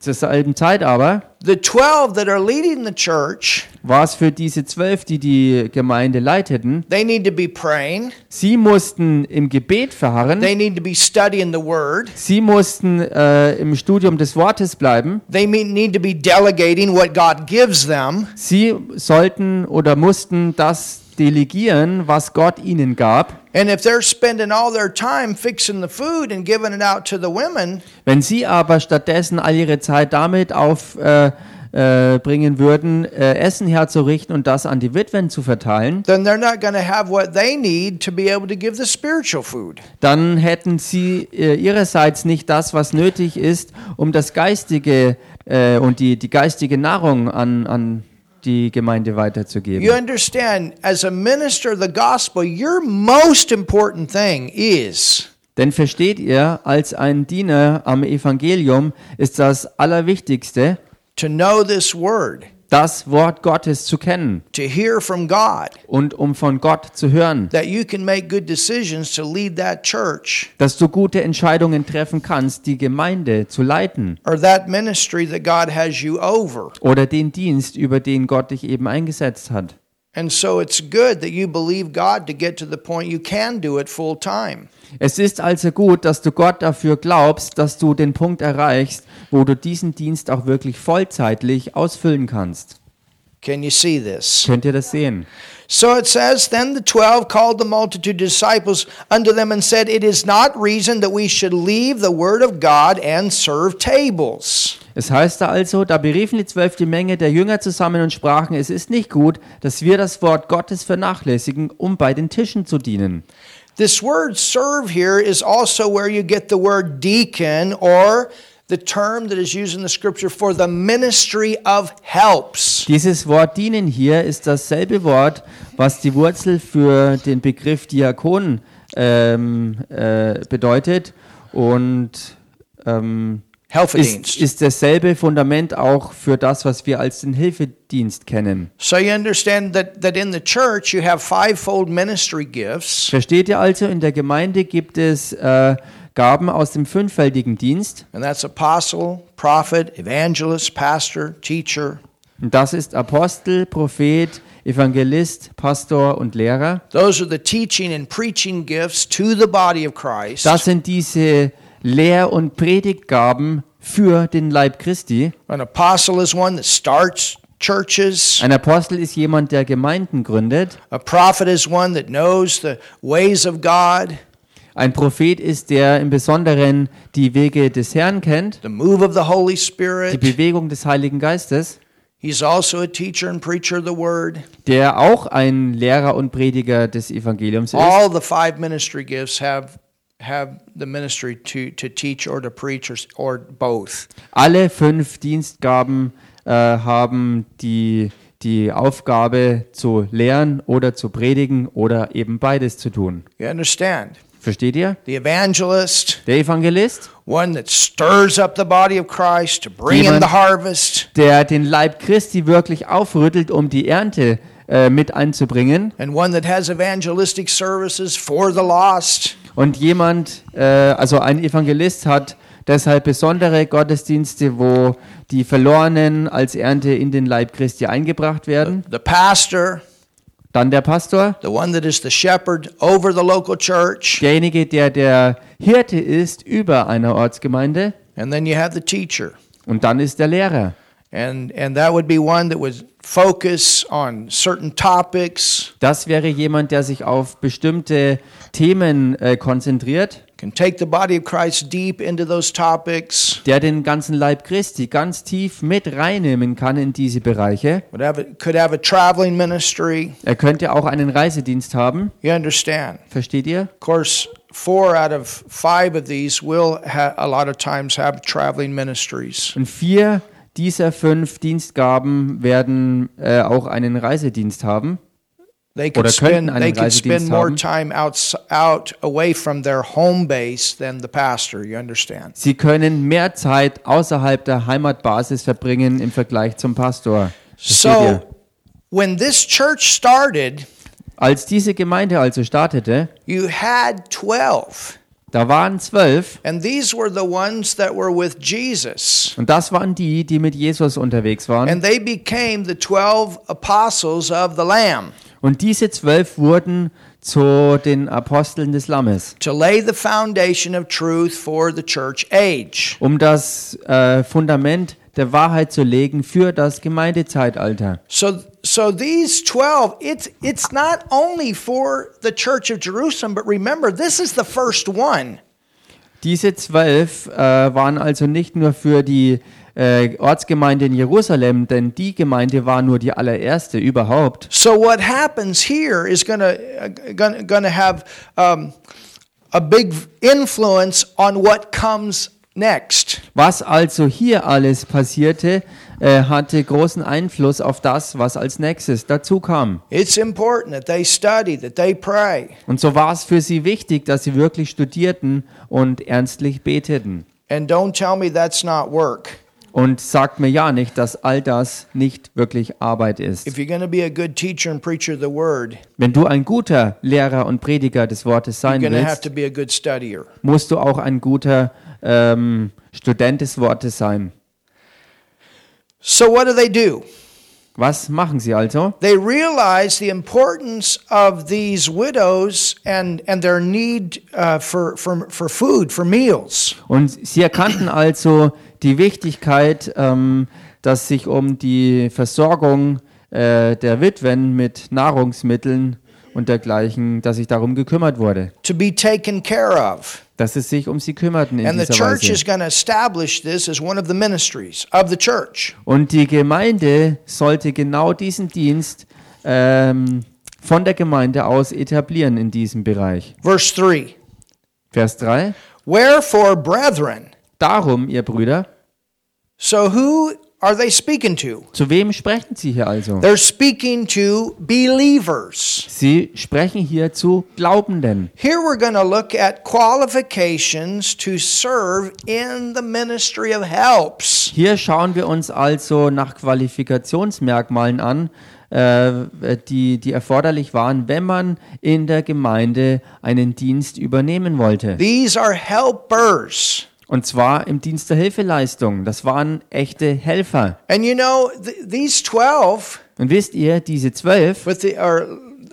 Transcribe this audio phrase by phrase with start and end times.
[0.00, 4.64] Zur selben Zeit aber the 12 that are leading the church, war es für diese
[4.64, 10.40] zwölf, die die Gemeinde leiteten, they need to be praying, sie mussten im Gebet verharren,
[10.40, 15.20] they need to be studying the word, sie mussten äh, im Studium des Wortes bleiben,
[15.30, 22.06] they need to be delegating what God gives them, sie sollten oder mussten das delegieren,
[22.06, 23.39] was Gott ihnen gab.
[23.52, 27.16] And if they're spending all their time fixing the food and giving it out to
[27.16, 31.32] the women, Wenn sie aber stattdessen all ihre Zeit damit aufbringen
[31.72, 36.36] äh, bringen würden, äh, Essen herzurichten und das an die Witwen zu verteilen, then they're
[36.36, 39.80] not going to have what they need to be able to give the spiritual food.
[40.00, 46.00] dann hätten sie äh, ihrerseits nicht das, was nötig ist, um das Geistige äh, und
[46.00, 48.02] die, die geistige Nahrung an, an
[48.44, 49.96] die Gemeinde You weiterzugeben.
[49.96, 56.60] understand, as a minister of the gospel, your most important thing is Denn versteht ihr,
[56.64, 60.78] als ein Diener am Evangelium ist das Allerwichtigste,
[61.16, 66.34] to know this word, das Wort Gottes zu kennen to hear from God, und um
[66.34, 70.78] von Gott zu hören, that you can make good decisions to lead that church dass
[70.78, 76.00] du gute Entscheidungen treffen kannst, die Gemeinde zu leiten or that ministry that God has
[76.00, 76.72] you over.
[76.80, 79.76] oder den Dienst, über den Gott dich eben eingesetzt hat.
[80.12, 83.60] And so it's good that you believe God to get to the point you can
[83.60, 84.68] do it full time.
[84.98, 89.44] Es ist also gut, dass du Gott dafür glaubst, dass du den Punkt erreichst, wo
[89.44, 92.80] du diesen Dienst auch wirklich vollzeitlich ausfüllen kannst.
[93.40, 94.42] Can you see this?
[94.46, 95.26] Könnt ihr das sehen?
[95.72, 99.88] So it says, Then the twelve called the multitude of disciples unto them and said,
[99.88, 104.78] It is not reason that we should leave the word of God and serve tables.
[104.96, 108.56] Es heißt da also, da beriefen die zwölf die Menge der Jünger zusammen und sprachen,
[108.56, 112.78] es ist nicht gut, dass wir das Wort Gottes vernachlässigen, um bei den Tischen zu
[112.78, 113.22] dienen.
[113.76, 118.30] This word serve here is also where you get the word deacon or
[118.70, 122.86] the term that is used in the scripture for the ministry of helps.
[122.86, 125.42] Dieses Wort dienen hier ist dasselbe Wort,
[125.76, 128.60] was die Wurzel für den Begriff Diakon
[128.96, 131.12] ähm, äh, bedeutet
[131.52, 132.36] und
[132.86, 133.42] ähm,
[133.94, 138.70] ist, ist dasselbe Fundament auch für das, was wir als den Hilfedienst kennen.
[138.78, 143.08] So you understand that, that in the church you have fivefold ministry gifts.
[143.08, 145.76] Versteht ihr also, in der Gemeinde gibt es äh,
[146.20, 148.04] Gaben aus dem fünffältigen Dienst.
[148.12, 151.98] And that's apostle, prophet, evangelist, pastor, teacher.
[152.42, 156.82] Und das ist Apostel, Prophet, Evangelist, Pastor und Lehrer.
[156.90, 160.44] Those are the teaching and preaching gifts to the body of Christ.
[160.44, 161.52] Das sind diese
[161.82, 165.32] Lehr- und Predigtgaben für den Leib Christi.
[165.48, 168.40] An apostle is one that starts churches.
[168.42, 170.78] Ein Apostel ist jemand, der Gemeinden gründet.
[170.90, 174.18] A prophet is one that knows the ways of God,
[174.74, 179.20] Ein Prophet ist, der im Besonderen die Wege des Herrn kennt, the move of the
[179.20, 180.18] Holy die.
[180.18, 181.80] Bewegung des Heiligen Geistes,
[182.22, 184.40] He's also a teacher and preacher of the word.
[184.66, 187.80] der auch ein Lehrer und Prediger des Evangeliums ist.
[187.80, 189.78] All the five ministry gifts have
[190.20, 194.06] have the ministry to, to teach or to preach or, or both.
[194.32, 196.12] Alle fünf Dienstgaben
[196.44, 198.10] äh, haben die,
[198.42, 203.24] die Aufgabe zu lehren oder zu predigen oder eben beides zu tun.
[203.38, 204.18] You understand?
[204.40, 204.96] Versteht ihr?
[205.06, 210.04] The evangelist, Der Evangelist, one that stirs up the body of Christ to bring in
[210.06, 215.92] Jemand- the harvest, der den Leib Christi wirklich aufrüttelt, um die Ernte äh, mit einzubringen.
[215.98, 219.36] and one that has evangelistic services for the lost.
[219.56, 224.96] Und jemand, äh, also ein Evangelist hat deshalb besondere Gottesdienste, wo
[225.30, 228.84] die Verlorenen als Ernte in den Leib Christi eingebracht werden.
[228.90, 229.80] The pastor,
[230.52, 234.90] Dann der Pastor, the one that is the shepherd over the local church, derjenige, der
[234.90, 237.94] der Hirte ist über einer Ortsgemeinde.
[238.16, 239.32] and then you have the teacher.
[239.66, 240.74] Und dann ist der Lehrer.
[241.12, 246.70] And and that would be one that would focus on certain topics, Das wäre jemand,
[246.70, 248.20] der sich auf bestimmte
[248.52, 253.82] Themen äh, konzentriert, can take the body of Christ deep into those topics, der den
[253.82, 257.82] ganzen Leib Christi ganz tief mit reinnehmen kann in diese Bereiche.
[257.90, 260.14] would have a, could have a traveling ministry.
[260.24, 262.10] Er könnte auch einen Reisedienst haben.
[262.22, 263.00] You understand?
[263.08, 263.62] Versteht ihr?
[263.62, 268.72] Of course, four out of five of these will a lot of times have traveling
[268.72, 269.54] ministries.
[269.56, 270.22] Und vier
[270.56, 274.98] dieser fünf Dienstgaben werden äh, auch einen Reisedienst haben.
[275.76, 277.56] They Oder spend einen they could spend Reisedienst more haben.
[277.56, 281.64] time out out away from their home base than the pastor.
[281.64, 282.36] You understand?
[282.36, 287.30] Sie können mehr Zeit außerhalb der Heimatbasis verbringen im Vergleich zum Pastor.
[287.56, 288.20] So,
[288.90, 290.66] when this church started,
[291.16, 294.98] Als diese Gemeinde also startete, you had twelve.
[295.30, 299.34] Da waren zwölf And these were the ones that were with Jesus.
[299.36, 301.68] und das waren die, die mit Jesus unterwegs waren.
[301.68, 306.90] And they became the 12 apostles of the Lamb Und diese zwölf wurden
[307.22, 312.96] zu den Aposteln des Lammes, to lay the foundation of truth for the church age.
[313.00, 318.00] um das äh, Fundament der Wahrheit zu legen für das Gemeindezeitalter.
[318.08, 323.90] So so these 12 it's it's not only for the church of Jerusalem but remember
[323.92, 325.40] this is the first one.
[326.22, 329.40] Diese zwölf äh, waren also nicht nur für die
[329.74, 334.46] äh, Ortsgemeinde in Jerusalem, denn die Gemeinde war nur die allererste überhaupt.
[334.50, 336.58] So what happens here is to
[337.16, 338.04] going going to have
[338.36, 338.74] um,
[339.52, 343.22] a big influence on what comes next.
[343.34, 345.62] Was also hier alles passierte,
[346.00, 349.82] äh, hatte großen Einfluss auf das, was als nächstes dazu kam.
[349.90, 352.48] It's important that they study, that they pray.
[352.66, 357.26] Und so war es für sie wichtig, dass sie wirklich studierten und ernstlich beteten.
[357.48, 359.28] And don't tell me that's not work.
[359.72, 363.46] Und sagt mir ja nicht, dass all das nicht wirklich Arbeit ist.
[363.46, 363.92] Word,
[365.96, 369.30] Wenn du ein guter Lehrer und Prediger des Wortes sein willst,
[370.42, 371.70] musst du auch ein guter
[372.02, 374.32] ähm, Student des Wortes sein.
[376.00, 377.02] So what do they do?
[377.76, 378.94] Was machen sie also?
[379.00, 385.48] They realize the importance of these widows and, and their need uh, for, for, for
[385.48, 386.74] food, for meals.
[386.88, 390.48] Und sie erkannten also die Wichtigkeit, ähm,
[390.82, 395.96] dass sich um die Versorgung äh, der Witwen mit Nahrungsmitteln
[396.34, 400.22] und dergleichen, dass sich darum gekümmert wurde, to be taken care of.
[400.36, 402.44] dass es sich um sie kümmerten in And the dieser church is Weise.
[402.46, 405.76] going to establish this as one of the ministries of the church.
[405.84, 409.06] Und die Gemeinde sollte genau diesen Dienst
[409.44, 410.20] ähm,
[410.62, 413.34] von der Gemeinde aus etablieren in diesem Bereich.
[413.42, 414.14] Verse 3
[414.92, 415.54] Vers 3.
[415.86, 417.26] Wherefore, brethren,
[417.58, 418.66] Darum, ihr Brüder,
[419.56, 420.30] so who
[420.60, 421.64] are they speaking to?
[421.72, 423.20] zu wem sprechen sie hier also?
[423.20, 425.86] They're speaking to believers.
[425.88, 428.30] Sie sprechen hier zu Glaubenden.
[428.34, 434.50] Here we're going to look at qualifications to serve in the ministry of helps.
[434.54, 438.30] Hier schauen wir uns also nach Qualifikationsmerkmalen an,
[438.70, 444.96] äh, die, die erforderlich waren, wenn man in der Gemeinde einen Dienst übernehmen wollte.
[444.96, 446.86] These are helpers.
[447.10, 449.04] Und zwar im Dienst der Hilfeleistung.
[449.04, 450.78] Das waren echte Helfer.
[450.88, 455.26] And you know, th- these 12, Und wisst ihr, diese zwölf, with the, or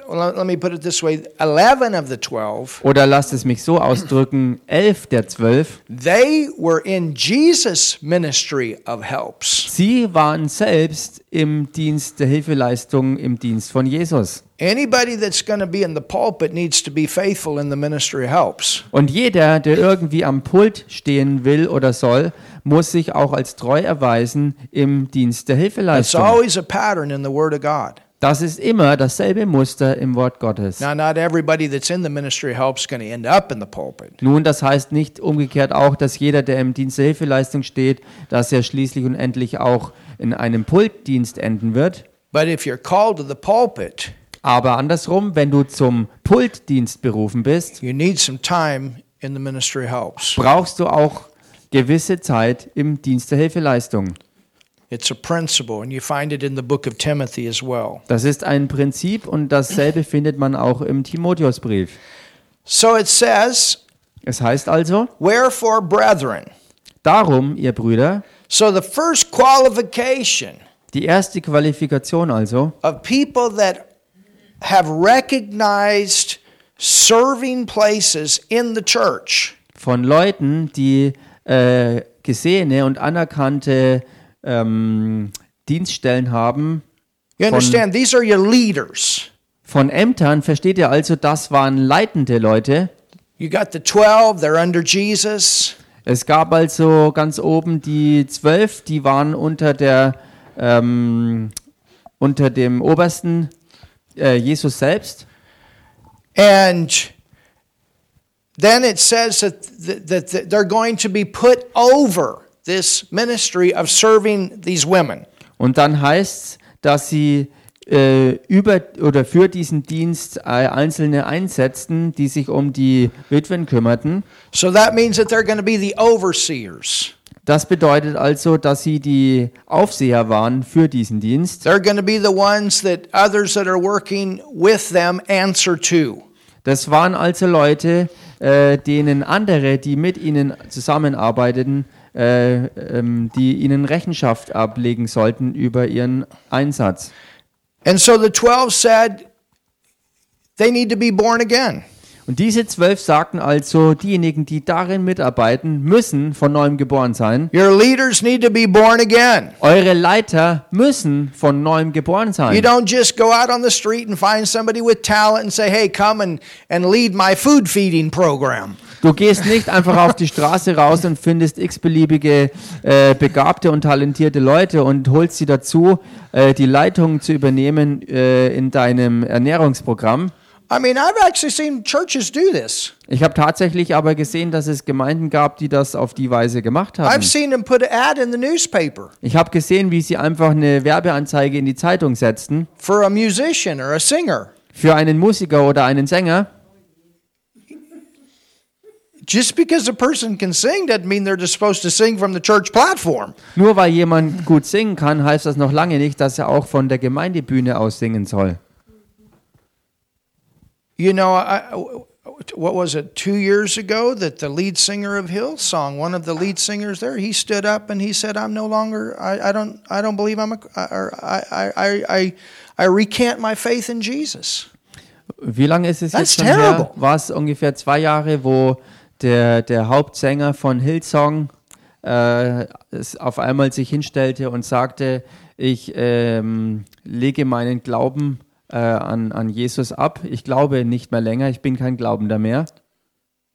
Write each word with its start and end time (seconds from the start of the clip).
well, 0.09 0.33
let 0.35 0.45
me 0.47 0.57
put 0.57 0.73
it 0.73 0.81
this 0.81 1.03
way 1.03 1.21
11 1.37 1.93
of 1.93 2.07
the 2.07 2.17
12, 2.17 2.83
oder 2.83 3.05
lasst 3.05 3.33
es 3.33 3.45
mich 3.45 3.61
so 3.61 3.77
ausdrücken, 3.79 4.59
elf 4.65 5.05
der 5.07 5.27
zwölf, 5.27 5.81
they 5.87 6.49
were 6.57 6.81
in 6.83 7.13
Jesus' 7.15 7.99
ministry 8.01 8.77
of 8.87 9.03
helps. 9.03 9.67
sie 9.75 10.11
waren 10.13 10.49
selbst 10.49 11.23
im 11.29 11.71
Dienst 11.71 12.19
der 12.19 12.27
Hilfeleistung, 12.27 13.17
im 13.17 13.37
Dienst 13.37 13.71
von 13.71 13.85
Jesus. 13.85 14.43
Anybody 14.59 15.15
that's 15.15 15.45
going 15.45 15.59
to 15.59 15.67
be 15.67 15.83
in 15.83 15.93
the 15.93 16.01
pulpit 16.01 16.51
needs 16.51 16.81
to 16.81 16.89
be 16.89 17.05
faithful 17.05 17.59
in 17.59 17.69
the 17.69 17.75
ministry 17.75 18.27
helps. 18.27 18.83
Und 18.89 19.11
jeder, 19.11 19.59
der 19.59 19.77
irgendwie 19.77 20.25
am 20.25 20.41
Pult 20.41 20.83
stehen 20.87 21.45
will 21.45 21.67
oder 21.67 21.93
soll, 21.93 22.33
muss 22.63 22.91
sich 22.91 23.13
auch 23.13 23.33
als 23.33 23.55
treu 23.55 23.81
erweisen 23.81 24.55
im 24.71 25.11
Dienst 25.11 25.47
der 25.49 25.57
It's 25.57 25.63
Hilfeleistung. 25.75 26.21
always 26.21 26.57
a 26.57 26.63
pattern 26.63 27.11
in 27.11 27.23
the 27.23 27.29
Word 27.29 27.53
of 27.53 27.61
God. 27.61 28.01
Das 28.19 28.41
ist 28.41 28.59
immer 28.59 28.97
dasselbe 28.97 29.45
Muster 29.45 29.95
im 29.95 30.15
Wort 30.15 30.39
Gottes. 30.39 30.79
Now, 30.79 30.95
not 30.95 31.17
everybody 31.17 31.69
that's 31.69 31.91
in 31.91 32.01
the 32.01 32.09
ministry 32.09 32.49
of 32.53 32.57
helps 32.57 32.81
is 32.81 32.87
going 32.87 33.01
to 33.01 33.05
end 33.07 33.27
up 33.27 33.51
in 33.51 33.59
the 33.59 33.67
pulpit. 33.67 34.23
Nun, 34.23 34.43
das 34.43 34.63
heißt 34.63 34.91
nicht 34.91 35.19
umgekehrt 35.19 35.71
auch, 35.71 35.95
dass 35.95 36.17
jeder, 36.17 36.41
der 36.41 36.59
im 36.59 36.73
Dienst 36.73 36.97
der 36.97 37.05
Hilfeleistung 37.05 37.61
steht, 37.61 38.01
dass 38.29 38.51
er 38.51 38.63
schließlich 38.63 39.05
und 39.05 39.13
endlich 39.13 39.59
auch 39.59 39.91
in 40.17 40.33
einem 40.33 40.65
Pultdienst 40.65 41.37
enden 41.37 41.75
wird. 41.75 42.05
But 42.31 42.47
if 42.47 42.65
you're 42.65 42.77
called 42.77 43.17
to 43.17 43.23
the 43.23 43.35
pulpit, 43.35 44.13
Aber 44.47 44.77
andersrum, 44.77 45.35
wenn 45.35 45.51
du 45.51 45.63
zum 45.63 46.07
Pultdienst 46.23 47.01
berufen 47.01 47.43
bist, 47.43 47.81
you 47.81 47.91
need 47.91 48.17
some 48.17 48.41
time 48.41 49.03
in 49.19 49.33
the 49.33 49.41
ministry 49.41 49.85
helps. 49.85 50.35
brauchst 50.37 50.79
du 50.79 50.87
auch 50.87 51.23
gewisse 51.69 52.21
Zeit 52.21 52.69
im 52.73 53.01
Dienst 53.01 53.29
der 53.29 53.39
Hilfeleistung. 53.39 54.13
It's 54.89 55.11
a 55.11 55.15
principle, 55.15 55.81
and 55.81 55.91
you 55.91 55.99
find 55.99 56.31
it 56.31 56.43
in 56.43 56.55
the 56.55 56.61
book 56.61 56.87
of 56.87 56.93
Timothy 56.97 57.45
as 57.49 57.61
well. 57.61 57.99
Das 58.07 58.23
ist 58.23 58.45
ein 58.45 58.69
Prinzip 58.69 59.27
und 59.27 59.49
dasselbe 59.49 60.05
findet 60.05 60.37
man 60.37 60.55
auch 60.55 60.79
im 60.79 61.03
Timotheusbrief. 61.03 61.91
So 62.63 62.95
it 62.95 63.09
says, 63.09 63.85
Es 64.23 64.39
heißt 64.39 64.69
also, 64.69 65.09
Wherefore, 65.19 65.81
brethren. 65.81 66.45
darum, 67.03 67.57
ihr 67.57 67.73
Brüder, 67.73 68.23
So 68.47 68.71
the 68.73 68.81
first 68.81 69.29
qualification 69.29 70.51
die 70.93 71.03
erste 71.03 71.41
Qualifikation 71.41 72.31
also, 72.31 72.71
of 72.81 73.01
people 73.01 73.49
that 73.57 73.86
have 74.61 74.89
recognized 74.89 76.39
serving 76.77 77.65
places 77.65 78.39
in 78.49 78.75
the 78.75 78.81
church 78.81 79.55
von 79.75 80.03
Leuten, 80.03 80.71
die 80.75 81.13
äh, 81.45 82.01
gesehene 82.23 82.85
und 82.85 82.97
anerkannte 82.97 84.03
ähm, 84.43 85.31
Dienststellen 85.69 86.31
haben, 86.31 86.83
You 87.39 87.47
understand? 87.47 87.93
These 87.93 88.17
are 88.17 88.23
your 88.23 88.39
leaders. 88.49 89.29
von 89.63 89.89
Ämtern, 89.89 90.41
versteht 90.41 90.77
ihr 90.77 90.89
also, 90.89 91.15
das 91.15 91.51
waren 91.51 91.77
leitende 91.77 92.37
Leute. 92.39 92.89
You 93.37 93.49
got 93.49 93.73
the 93.73 93.83
12, 93.83 94.41
they're 94.41 94.61
under 94.61 94.81
Jesus. 94.81 95.75
Es 96.05 96.25
gab 96.25 96.53
also 96.53 97.11
ganz 97.11 97.37
oben 97.37 97.81
die 97.81 98.25
zwölf, 98.27 98.81
die 98.81 99.03
waren 99.03 99.35
unter 99.35 99.73
der 99.73 100.15
ähm, 100.57 101.51
unter 102.17 102.49
dem 102.49 102.81
obersten 102.81 103.49
äh, 104.17 104.35
Jesus 104.35 104.77
selbst. 104.77 105.25
And 106.35 106.91
then 108.57 108.83
it 108.83 108.99
says 108.99 109.39
that, 109.41 109.63
that, 110.07 110.07
that, 110.07 110.49
they're 110.49 110.67
going 110.67 110.97
to 110.97 111.09
be 111.09 111.25
put 111.25 111.69
over 111.75 112.47
this 112.65 113.11
ministry 113.11 113.73
of 113.73 113.89
serving 113.89 114.61
these 114.61 114.85
women. 114.85 115.25
Und 115.57 115.77
dann 115.77 116.01
heißt 116.01 116.43
es, 116.43 116.57
dass 116.81 117.09
sie 117.09 117.47
äh, 117.89 118.39
über 118.47 118.81
oder 119.01 119.25
für 119.25 119.47
diesen 119.47 119.83
Dienst 119.83 120.37
äh, 120.37 120.67
Einzelne 120.67 121.25
einsetzten, 121.25 122.11
die 122.11 122.27
sich 122.27 122.49
um 122.49 122.73
die 122.73 123.09
Witwen 123.29 123.65
kümmerten. 123.65 124.23
So 124.53 124.71
that 124.71 124.93
means 124.93 125.17
that 125.17 125.29
they're 125.29 125.45
going 125.45 125.57
to 125.57 125.63
be 125.63 125.77
the 125.77 125.95
overseers. 125.97 127.13
Das 127.47 127.65
bedeutet 127.65 128.17
also, 128.17 128.57
dass 128.57 128.83
sie 128.83 128.99
die 128.99 129.51
Aufseher 129.67 130.27
waren 130.27 130.63
für 130.63 130.89
diesen 130.89 131.21
Dienst. 131.21 131.65
They're 131.65 131.81
going 131.81 131.95
to 131.95 132.03
be 132.03 132.19
the 132.21 132.27
ones 132.27 132.81
that 132.81 133.07
others 133.13 133.53
that 133.53 133.67
are 133.67 133.81
working 133.81 134.41
with 134.53 134.89
them 134.89 135.21
answer 135.29 135.79
to. 135.79 136.23
Das 136.65 136.91
waren 136.91 137.15
also 137.15 137.47
Leute, 137.47 138.09
äh, 138.39 138.77
denen 138.77 139.23
andere, 139.23 139.77
die 139.77 139.95
mit 139.95 140.17
ihnen 140.17 140.55
zusammenarbeiteten, 140.67 141.85
äh, 142.13 142.65
ähm, 142.65 143.31
die 143.33 143.53
ihnen 143.59 143.85
Rechenschaft 143.85 144.53
ablegen 144.53 145.07
sollten 145.07 145.55
über 145.55 145.87
ihren 145.87 146.25
Einsatz. 146.49 147.13
And 147.85 147.97
so 147.97 148.21
the 148.21 148.29
12 148.29 148.73
said 148.73 149.25
they 150.57 150.69
need 150.69 150.91
to 150.91 150.97
be 150.97 151.13
born 151.13 151.39
again. 151.39 151.85
Und 152.27 152.39
diese 152.39 152.65
zwölf 152.67 152.99
sagten 152.99 153.39
also, 153.39 153.93
diejenigen, 153.93 154.45
die 154.45 154.65
darin 154.65 155.05
mitarbeiten, 155.05 155.81
müssen 155.81 156.33
von 156.33 156.51
neuem 156.51 156.75
geboren 156.75 157.13
sein. 157.13 157.49
Your 157.53 157.71
leaders 157.73 158.21
need 158.21 158.43
to 158.43 158.49
be 158.51 158.67
born 158.67 158.99
again. 158.99 159.51
Eure 159.61 159.93
Leiter 159.93 160.65
müssen 160.71 161.31
von 161.33 161.63
neuem 161.63 161.93
geboren 161.93 162.27
You 162.27 162.33
sein. 162.33 162.61
don't 162.61 162.85
just 162.85 163.15
go 163.15 163.31
out 163.31 163.49
on 163.49 163.63
the 163.63 163.71
street 163.71 164.09
and 164.09 164.19
find 164.19 164.45
somebody 164.45 164.81
with 164.81 165.03
talent 165.03 165.43
and 165.43 165.53
say, 165.53 165.69
hey, 165.69 165.87
come 165.87 166.21
and, 166.21 166.41
and 166.69 166.85
lead 166.91 167.15
my 167.15 167.33
food 167.33 167.69
feeding 167.69 168.11
program. 168.11 168.75
Du 169.01 169.13
gehst 169.13 169.45
nicht 169.45 169.69
einfach 169.69 169.95
auf 169.95 170.15
die 170.15 170.27
Straße 170.27 170.75
raus 170.75 171.05
und 171.05 171.17
findest 171.17 171.57
x-beliebige 171.57 172.51
äh, 172.81 173.15
begabte 173.15 173.71
und 173.71 173.81
talentierte 173.81 174.39
Leute 174.39 174.83
und 174.83 175.07
holst 175.07 175.37
sie 175.37 175.45
dazu, 175.45 175.99
äh, 176.33 176.53
die 176.53 176.65
Leitung 176.65 177.21
zu 177.21 177.31
übernehmen 177.31 178.01
äh, 178.01 178.49
in 178.49 178.69
deinem 178.69 179.23
Ernährungsprogramm. 179.23 180.31
I 180.69 180.79
mean, 180.79 180.97
I've 180.97 181.15
actually 181.25 181.51
seen 181.51 181.83
churches 181.83 182.29
do 182.29 182.41
this. 182.51 182.93
Ich 183.07 183.23
habe 183.23 183.33
tatsächlich 183.33 183.95
aber 183.95 184.15
gesehen, 184.15 184.51
dass 184.51 184.67
es 184.67 184.83
Gemeinden 184.83 185.29
gab, 185.29 185.57
die 185.57 185.69
das 185.69 185.95
auf 185.95 186.13
die 186.13 186.29
Weise 186.29 186.61
gemacht 186.61 186.99
haben. 186.99 187.07
I've 187.09 187.23
seen 187.23 187.51
them 187.51 187.63
put 187.63 187.81
an 187.83 187.89
ad 187.91 188.21
in 188.21 188.33
the 188.33 188.37
newspaper 188.37 189.11
Ich 189.21 189.37
habe 189.37 189.49
gesehen, 189.49 189.91
wie 189.91 190.01
sie 190.01 190.17
einfach 190.17 190.49
eine 190.49 190.83
Werbeanzeige 190.83 191.57
in 191.57 191.65
die 191.65 191.75
Zeitung 191.75 192.15
setzten 192.15 192.67
for 192.77 193.03
a 193.05 193.09
musician 193.09 193.79
or 193.79 193.93
a 193.93 193.99
singer. 193.99 194.49
für 194.73 194.93
einen 194.93 195.17
Musiker 195.17 195.67
oder 195.67 195.85
einen 195.85 196.05
Sänger. 196.05 196.47
Just 199.25 199.55
because 199.55 199.89
a 199.89 199.93
person 199.93 200.37
can 200.37 200.53
sing 200.53 200.87
doesn't 200.87 201.05
mean 201.05 201.25
they're 201.25 201.39
just 201.39 201.53
supposed 201.53 201.81
to 201.81 201.89
sing 201.89 202.17
from 202.17 202.33
the 202.33 202.39
church 202.41 202.71
platform. 202.71 203.33
Nur 203.55 203.75
weil 203.75 203.91
jemand 203.91 204.45
gut 204.45 204.65
singen 204.65 204.95
kann, 204.97 205.23
heißt 205.23 205.45
das 205.45 205.57
noch 205.57 205.71
lange 205.71 205.97
nicht, 205.97 206.19
dass 206.19 206.37
er 206.39 206.47
auch 206.49 206.65
von 206.65 206.87
der 206.89 206.97
Gemeindebühne 206.97 207.77
aus 207.77 207.99
singen 207.99 208.25
soll. 208.25 208.57
You 210.97 211.13
know, 211.13 211.33
I, 211.33 211.61
what 212.55 212.73
was 212.73 212.95
it, 212.95 213.15
two 213.15 213.35
years 213.35 213.77
ago 213.77 214.13
that 214.15 214.39
the 214.39 214.49
lead 214.49 214.77
singer 214.77 215.17
of 215.17 215.29
Hillsong, 215.29 215.97
one 215.97 216.15
of 216.15 216.25
the 216.25 216.33
lead 216.33 216.59
singers 216.59 216.99
there, 216.99 217.17
he 217.17 217.33
stood 217.33 217.65
up 217.65 217.89
and 217.89 218.01
he 218.01 218.13
said, 218.13 218.35
I'm 218.35 218.53
no 218.53 218.65
longer, 218.65 219.19
I, 219.19 219.49
I 219.49 219.51
don't, 219.51 219.79
I 219.89 220.01
don't 220.01 220.15
believe 220.15 220.39
I'm 220.39 220.53
a, 220.53 220.59
or 220.91 221.13
I, 221.23 221.71
I, 221.75 222.03
I, 222.09 222.33
I 222.77 222.85
recant 222.85 223.39
my 223.39 223.55
faith 223.55 223.89
in 223.89 224.01
Jesus. 224.01 224.69
Wie 225.39 225.67
lange 225.67 225.89
ist 225.89 226.01
es 226.01 226.13
That's 226.13 226.35
jetzt 226.35 226.35
schon 226.35 226.45
terrible. 226.45 226.85
her? 226.85 226.91
War 226.95 227.15
es 227.15 227.29
ungefähr 227.29 227.75
zwei 227.75 227.99
Jahre, 227.99 228.43
wo 228.43 228.77
der, 229.21 229.61
der 229.61 229.87
Hauptsänger 229.87 230.53
von 230.53 230.79
Hillsong 230.79 231.49
äh, 232.03 232.65
es 232.91 233.17
auf 233.17 233.37
einmal 233.37 233.71
sich 233.71 233.89
hinstellte 233.89 234.49
und 234.49 234.63
sagte, 234.65 235.23
ich 235.57 235.93
ähm, 235.95 236.85
lege 237.03 237.45
meinen 237.45 237.83
Glauben 237.83 238.39
äh, 238.71 238.77
an, 238.77 239.31
an 239.31 239.49
Jesus 239.49 239.91
ab. 239.91 240.21
Ich 240.23 240.43
glaube 240.43 240.85
nicht 240.85 241.11
mehr 241.11 241.21
länger, 241.21 241.49
ich 241.49 241.61
bin 241.61 241.77
kein 241.77 241.97
Glaubender 241.97 242.39
mehr. 242.39 242.65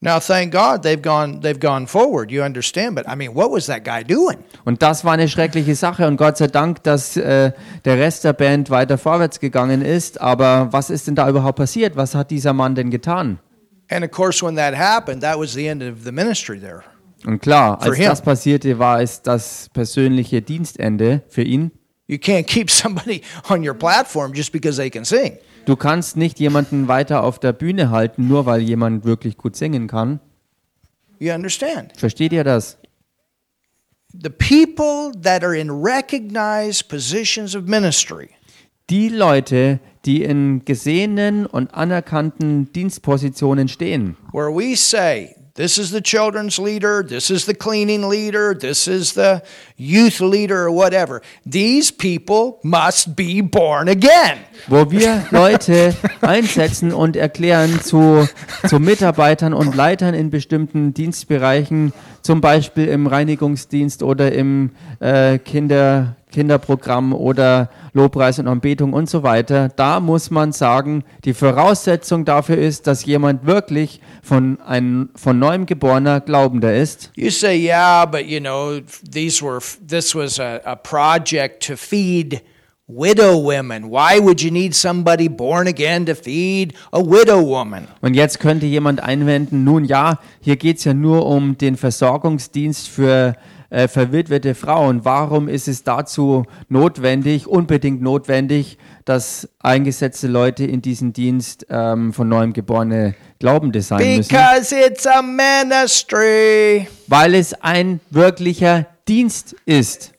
Now, 0.05 0.19
thank 0.19 0.53
God 0.53 0.83
they've 0.83 1.01
gone, 1.01 1.43
they've 1.43 1.61
gone 1.61 1.87
forward. 1.87 2.33
You 2.33 2.43
understand? 2.43 2.97
But 2.97 3.07
I 3.07 3.15
mean, 3.15 3.37
what 3.37 3.53
was 3.53 3.67
that 3.67 3.85
guy 3.85 4.03
doing? 4.03 4.39
Und 4.65 4.83
das 4.83 5.05
war 5.05 5.13
eine 5.13 5.29
schreckliche 5.29 5.77
Sache 5.77 6.09
und 6.09 6.17
Gott 6.17 6.39
sei 6.39 6.49
Dank, 6.49 6.83
dass 6.83 7.17
äh, 7.17 7.53
der 7.85 7.99
Rest 7.99 8.25
der 8.25 8.33
Band 8.33 8.69
weiter 8.71 8.99
vorwärts 8.99 9.39
gegangen 9.39 9.81
ist. 9.81 10.21
Aber 10.21 10.73
was 10.73 10.91
ist 10.91 11.07
denn 11.07 11.15
da 11.15 11.29
überhaupt 11.29 11.57
passiert? 11.57 11.95
Was 11.95 12.17
hat 12.17 12.33
dieser 12.33 12.53
Mann 12.53 12.75
denn 12.75 12.91
getan? 12.91 13.39
And 13.91 14.05
of 14.05 14.11
course, 14.11 14.45
when 14.45 14.57
that 14.57 14.75
happened, 14.77 15.23
that 15.23 15.39
was 15.39 15.53
the 15.53 15.69
end 15.69 15.85
of 15.85 16.03
the 16.03 16.11
ministry 16.11 16.59
there. 16.59 16.83
Und 17.25 17.41
klar, 17.41 17.81
als 17.81 17.97
das 17.97 18.23
passierte, 18.23 18.81
war 18.81 19.01
es 19.01 19.23
das 19.23 19.69
persönliche 19.73 20.43
Dienstende 20.43 21.23
für 21.29 21.43
ihn. 21.43 21.71
You 22.13 22.19
can't 22.19 22.47
keep 22.47 22.71
somebody 22.83 23.23
on 23.49 23.67
your 23.67 23.75
platform 23.75 24.35
just 24.35 24.53
because 24.53 24.77
they 24.77 24.91
can 24.91 25.05
sing. 25.05 25.39
Du 25.65 25.77
kannst 25.77 26.17
nicht 26.17 26.39
jemanden 26.41 26.89
weiter 26.89 27.23
auf 27.23 27.39
der 27.39 27.53
Bühne 27.53 27.91
halten, 27.91 28.29
nur 28.29 28.45
weil 28.47 28.61
jemand 28.61 29.05
wirklich 29.05 29.39
gut 29.39 29.57
singen 29.57 29.87
kann. 29.87 30.21
You 31.19 31.33
understand? 31.33 31.93
Versteht 31.97 32.33
ihr 32.33 32.45
das? 32.45 32.77
The 34.13 34.29
people 34.29 35.13
that 35.23 35.43
are 35.43 35.57
in 35.57 35.71
recognized 35.71 36.89
positions 36.89 37.57
of 37.57 37.65
ministry 37.65 38.29
Die 38.91 39.09
Leute, 39.09 39.81
die 40.05 40.23
in 40.23 40.67
gesehenen 40.67 41.47
und 41.47 41.73
anerkannten 41.73 42.71
Dienstpositionen 42.73 43.69
stehen, 43.69 44.17
where 44.33 44.51
we 44.51 44.77
say, 44.77 45.35
this 45.55 45.79
is 45.79 45.91
the 45.91 46.01
children's 46.01 46.59
leader, 46.59 47.03
this 47.03 47.31
is 47.31 47.45
the 47.45 47.55
cleaning 47.55 48.09
leader, 48.09 48.55
this 48.55 48.89
is 48.89 49.13
the 49.13 49.43
youth 49.77 50.21
leader, 50.21 50.65
or 50.65 50.71
whatever. 50.71 51.23
These 51.45 51.91
people 51.91 52.59
must 52.63 53.15
be 53.15 53.43
born 53.43 53.89
again. 53.89 54.39
wo 54.69 54.91
wir 54.91 55.27
Leute 55.31 55.95
einsetzen 56.21 56.93
und 56.93 57.17
erklären 57.17 57.81
zu, 57.81 58.29
zu 58.67 58.79
Mitarbeitern 58.79 59.53
und 59.55 59.75
Leitern 59.75 60.15
in 60.15 60.31
bestimmten 60.31 60.95
Dienstbereichen, 60.95 61.93
zum 62.23 62.41
Beispiel 62.41 62.89
im 62.89 63.07
Reinigungsdienst 63.07 64.03
oder 64.03 64.33
im 64.33 64.71
äh, 65.01 65.39
Kinder, 65.39 66.17
Kinderprogramm 66.31 67.13
oder 67.13 67.69
Lobpreis 67.95 68.39
und 68.39 68.49
Anbetung 68.49 68.93
und 68.93 69.09
so 69.09 69.23
weiter. 69.23 69.69
Da 69.69 70.01
muss 70.01 70.31
man 70.31 70.53
sagen, 70.53 71.05
die 71.25 71.35
Voraussetzung 71.35 72.25
dafür 72.25 72.57
ist, 72.57 72.87
dass 72.87 73.05
jemand 73.05 73.47
wirklich 73.47 74.01
von, 74.23 74.61
ein, 74.63 75.11
von 75.15 75.39
neuem 75.39 75.67
geborener 75.67 76.21
Glaubender 76.21 76.75
ist. 76.75 77.13
You 77.17 77.31
say, 77.31 77.57
yeah, 77.57 78.07
but 78.07 78.25
you 78.27 78.41
know, 78.41 78.81
these 79.11 79.45
were 79.45 79.61
this 79.87 80.15
was 80.15 80.41
a, 80.41 80.61
a 80.65 80.77
project 80.77 81.67
to 81.67 81.77
feed 81.77 82.43
widow 82.87 83.37
women. 83.37 83.91
Why 83.91 84.19
would 84.21 84.43
you 84.43 84.51
need 84.51 84.75
somebody 84.75 85.29
born 85.29 85.67
again 85.67 86.07
to 86.07 86.15
feed 86.15 86.75
a 86.93 87.01
widow 87.01 87.43
woman? 87.43 87.89
Und 88.01 88.15
jetzt 88.15 88.41
könnte 88.41 88.67
jemand 88.67 89.03
einwenden, 89.03 89.65
nun 89.65 89.85
ja, 89.85 90.19
hier 90.41 90.57
geht 90.57 90.79
es 90.79 90.85
ja 90.85 90.95
nur 90.95 91.27
um 91.27 91.57
den 91.59 91.77
Versorgungsdienst 91.77 92.89
für 92.89 93.37
äh, 93.73 93.89
verwitwete 93.89 94.55
Frauen. 94.55 95.05
Warum 95.07 95.49
ist 95.49 95.67
es 95.67 95.83
dazu 95.83 96.45
notwendig, 96.69 97.47
unbedingt 97.47 98.03
notwendig, 98.03 98.77
dass 99.07 99.49
eingesetzte 99.61 100.29
Leute 100.29 100.65
in 100.65 100.83
diesen 100.83 101.15
Dienst 101.15 101.67
ähm, 101.71 102.13
von 102.13 102.29
neuem 102.29 102.53
geborene 102.53 103.15
Glaubende 103.39 103.81
sein 103.81 104.19
müssen? 104.19 104.29
Because 104.29 104.77
it's 104.77 105.07
a 105.07 105.23
ministry. 105.23 106.87
Weil 107.07 107.35
es 107.35 107.55
ein 107.63 108.01
wirklicher 108.11 108.87
Dienst 109.09 109.57
ist. 109.65 110.13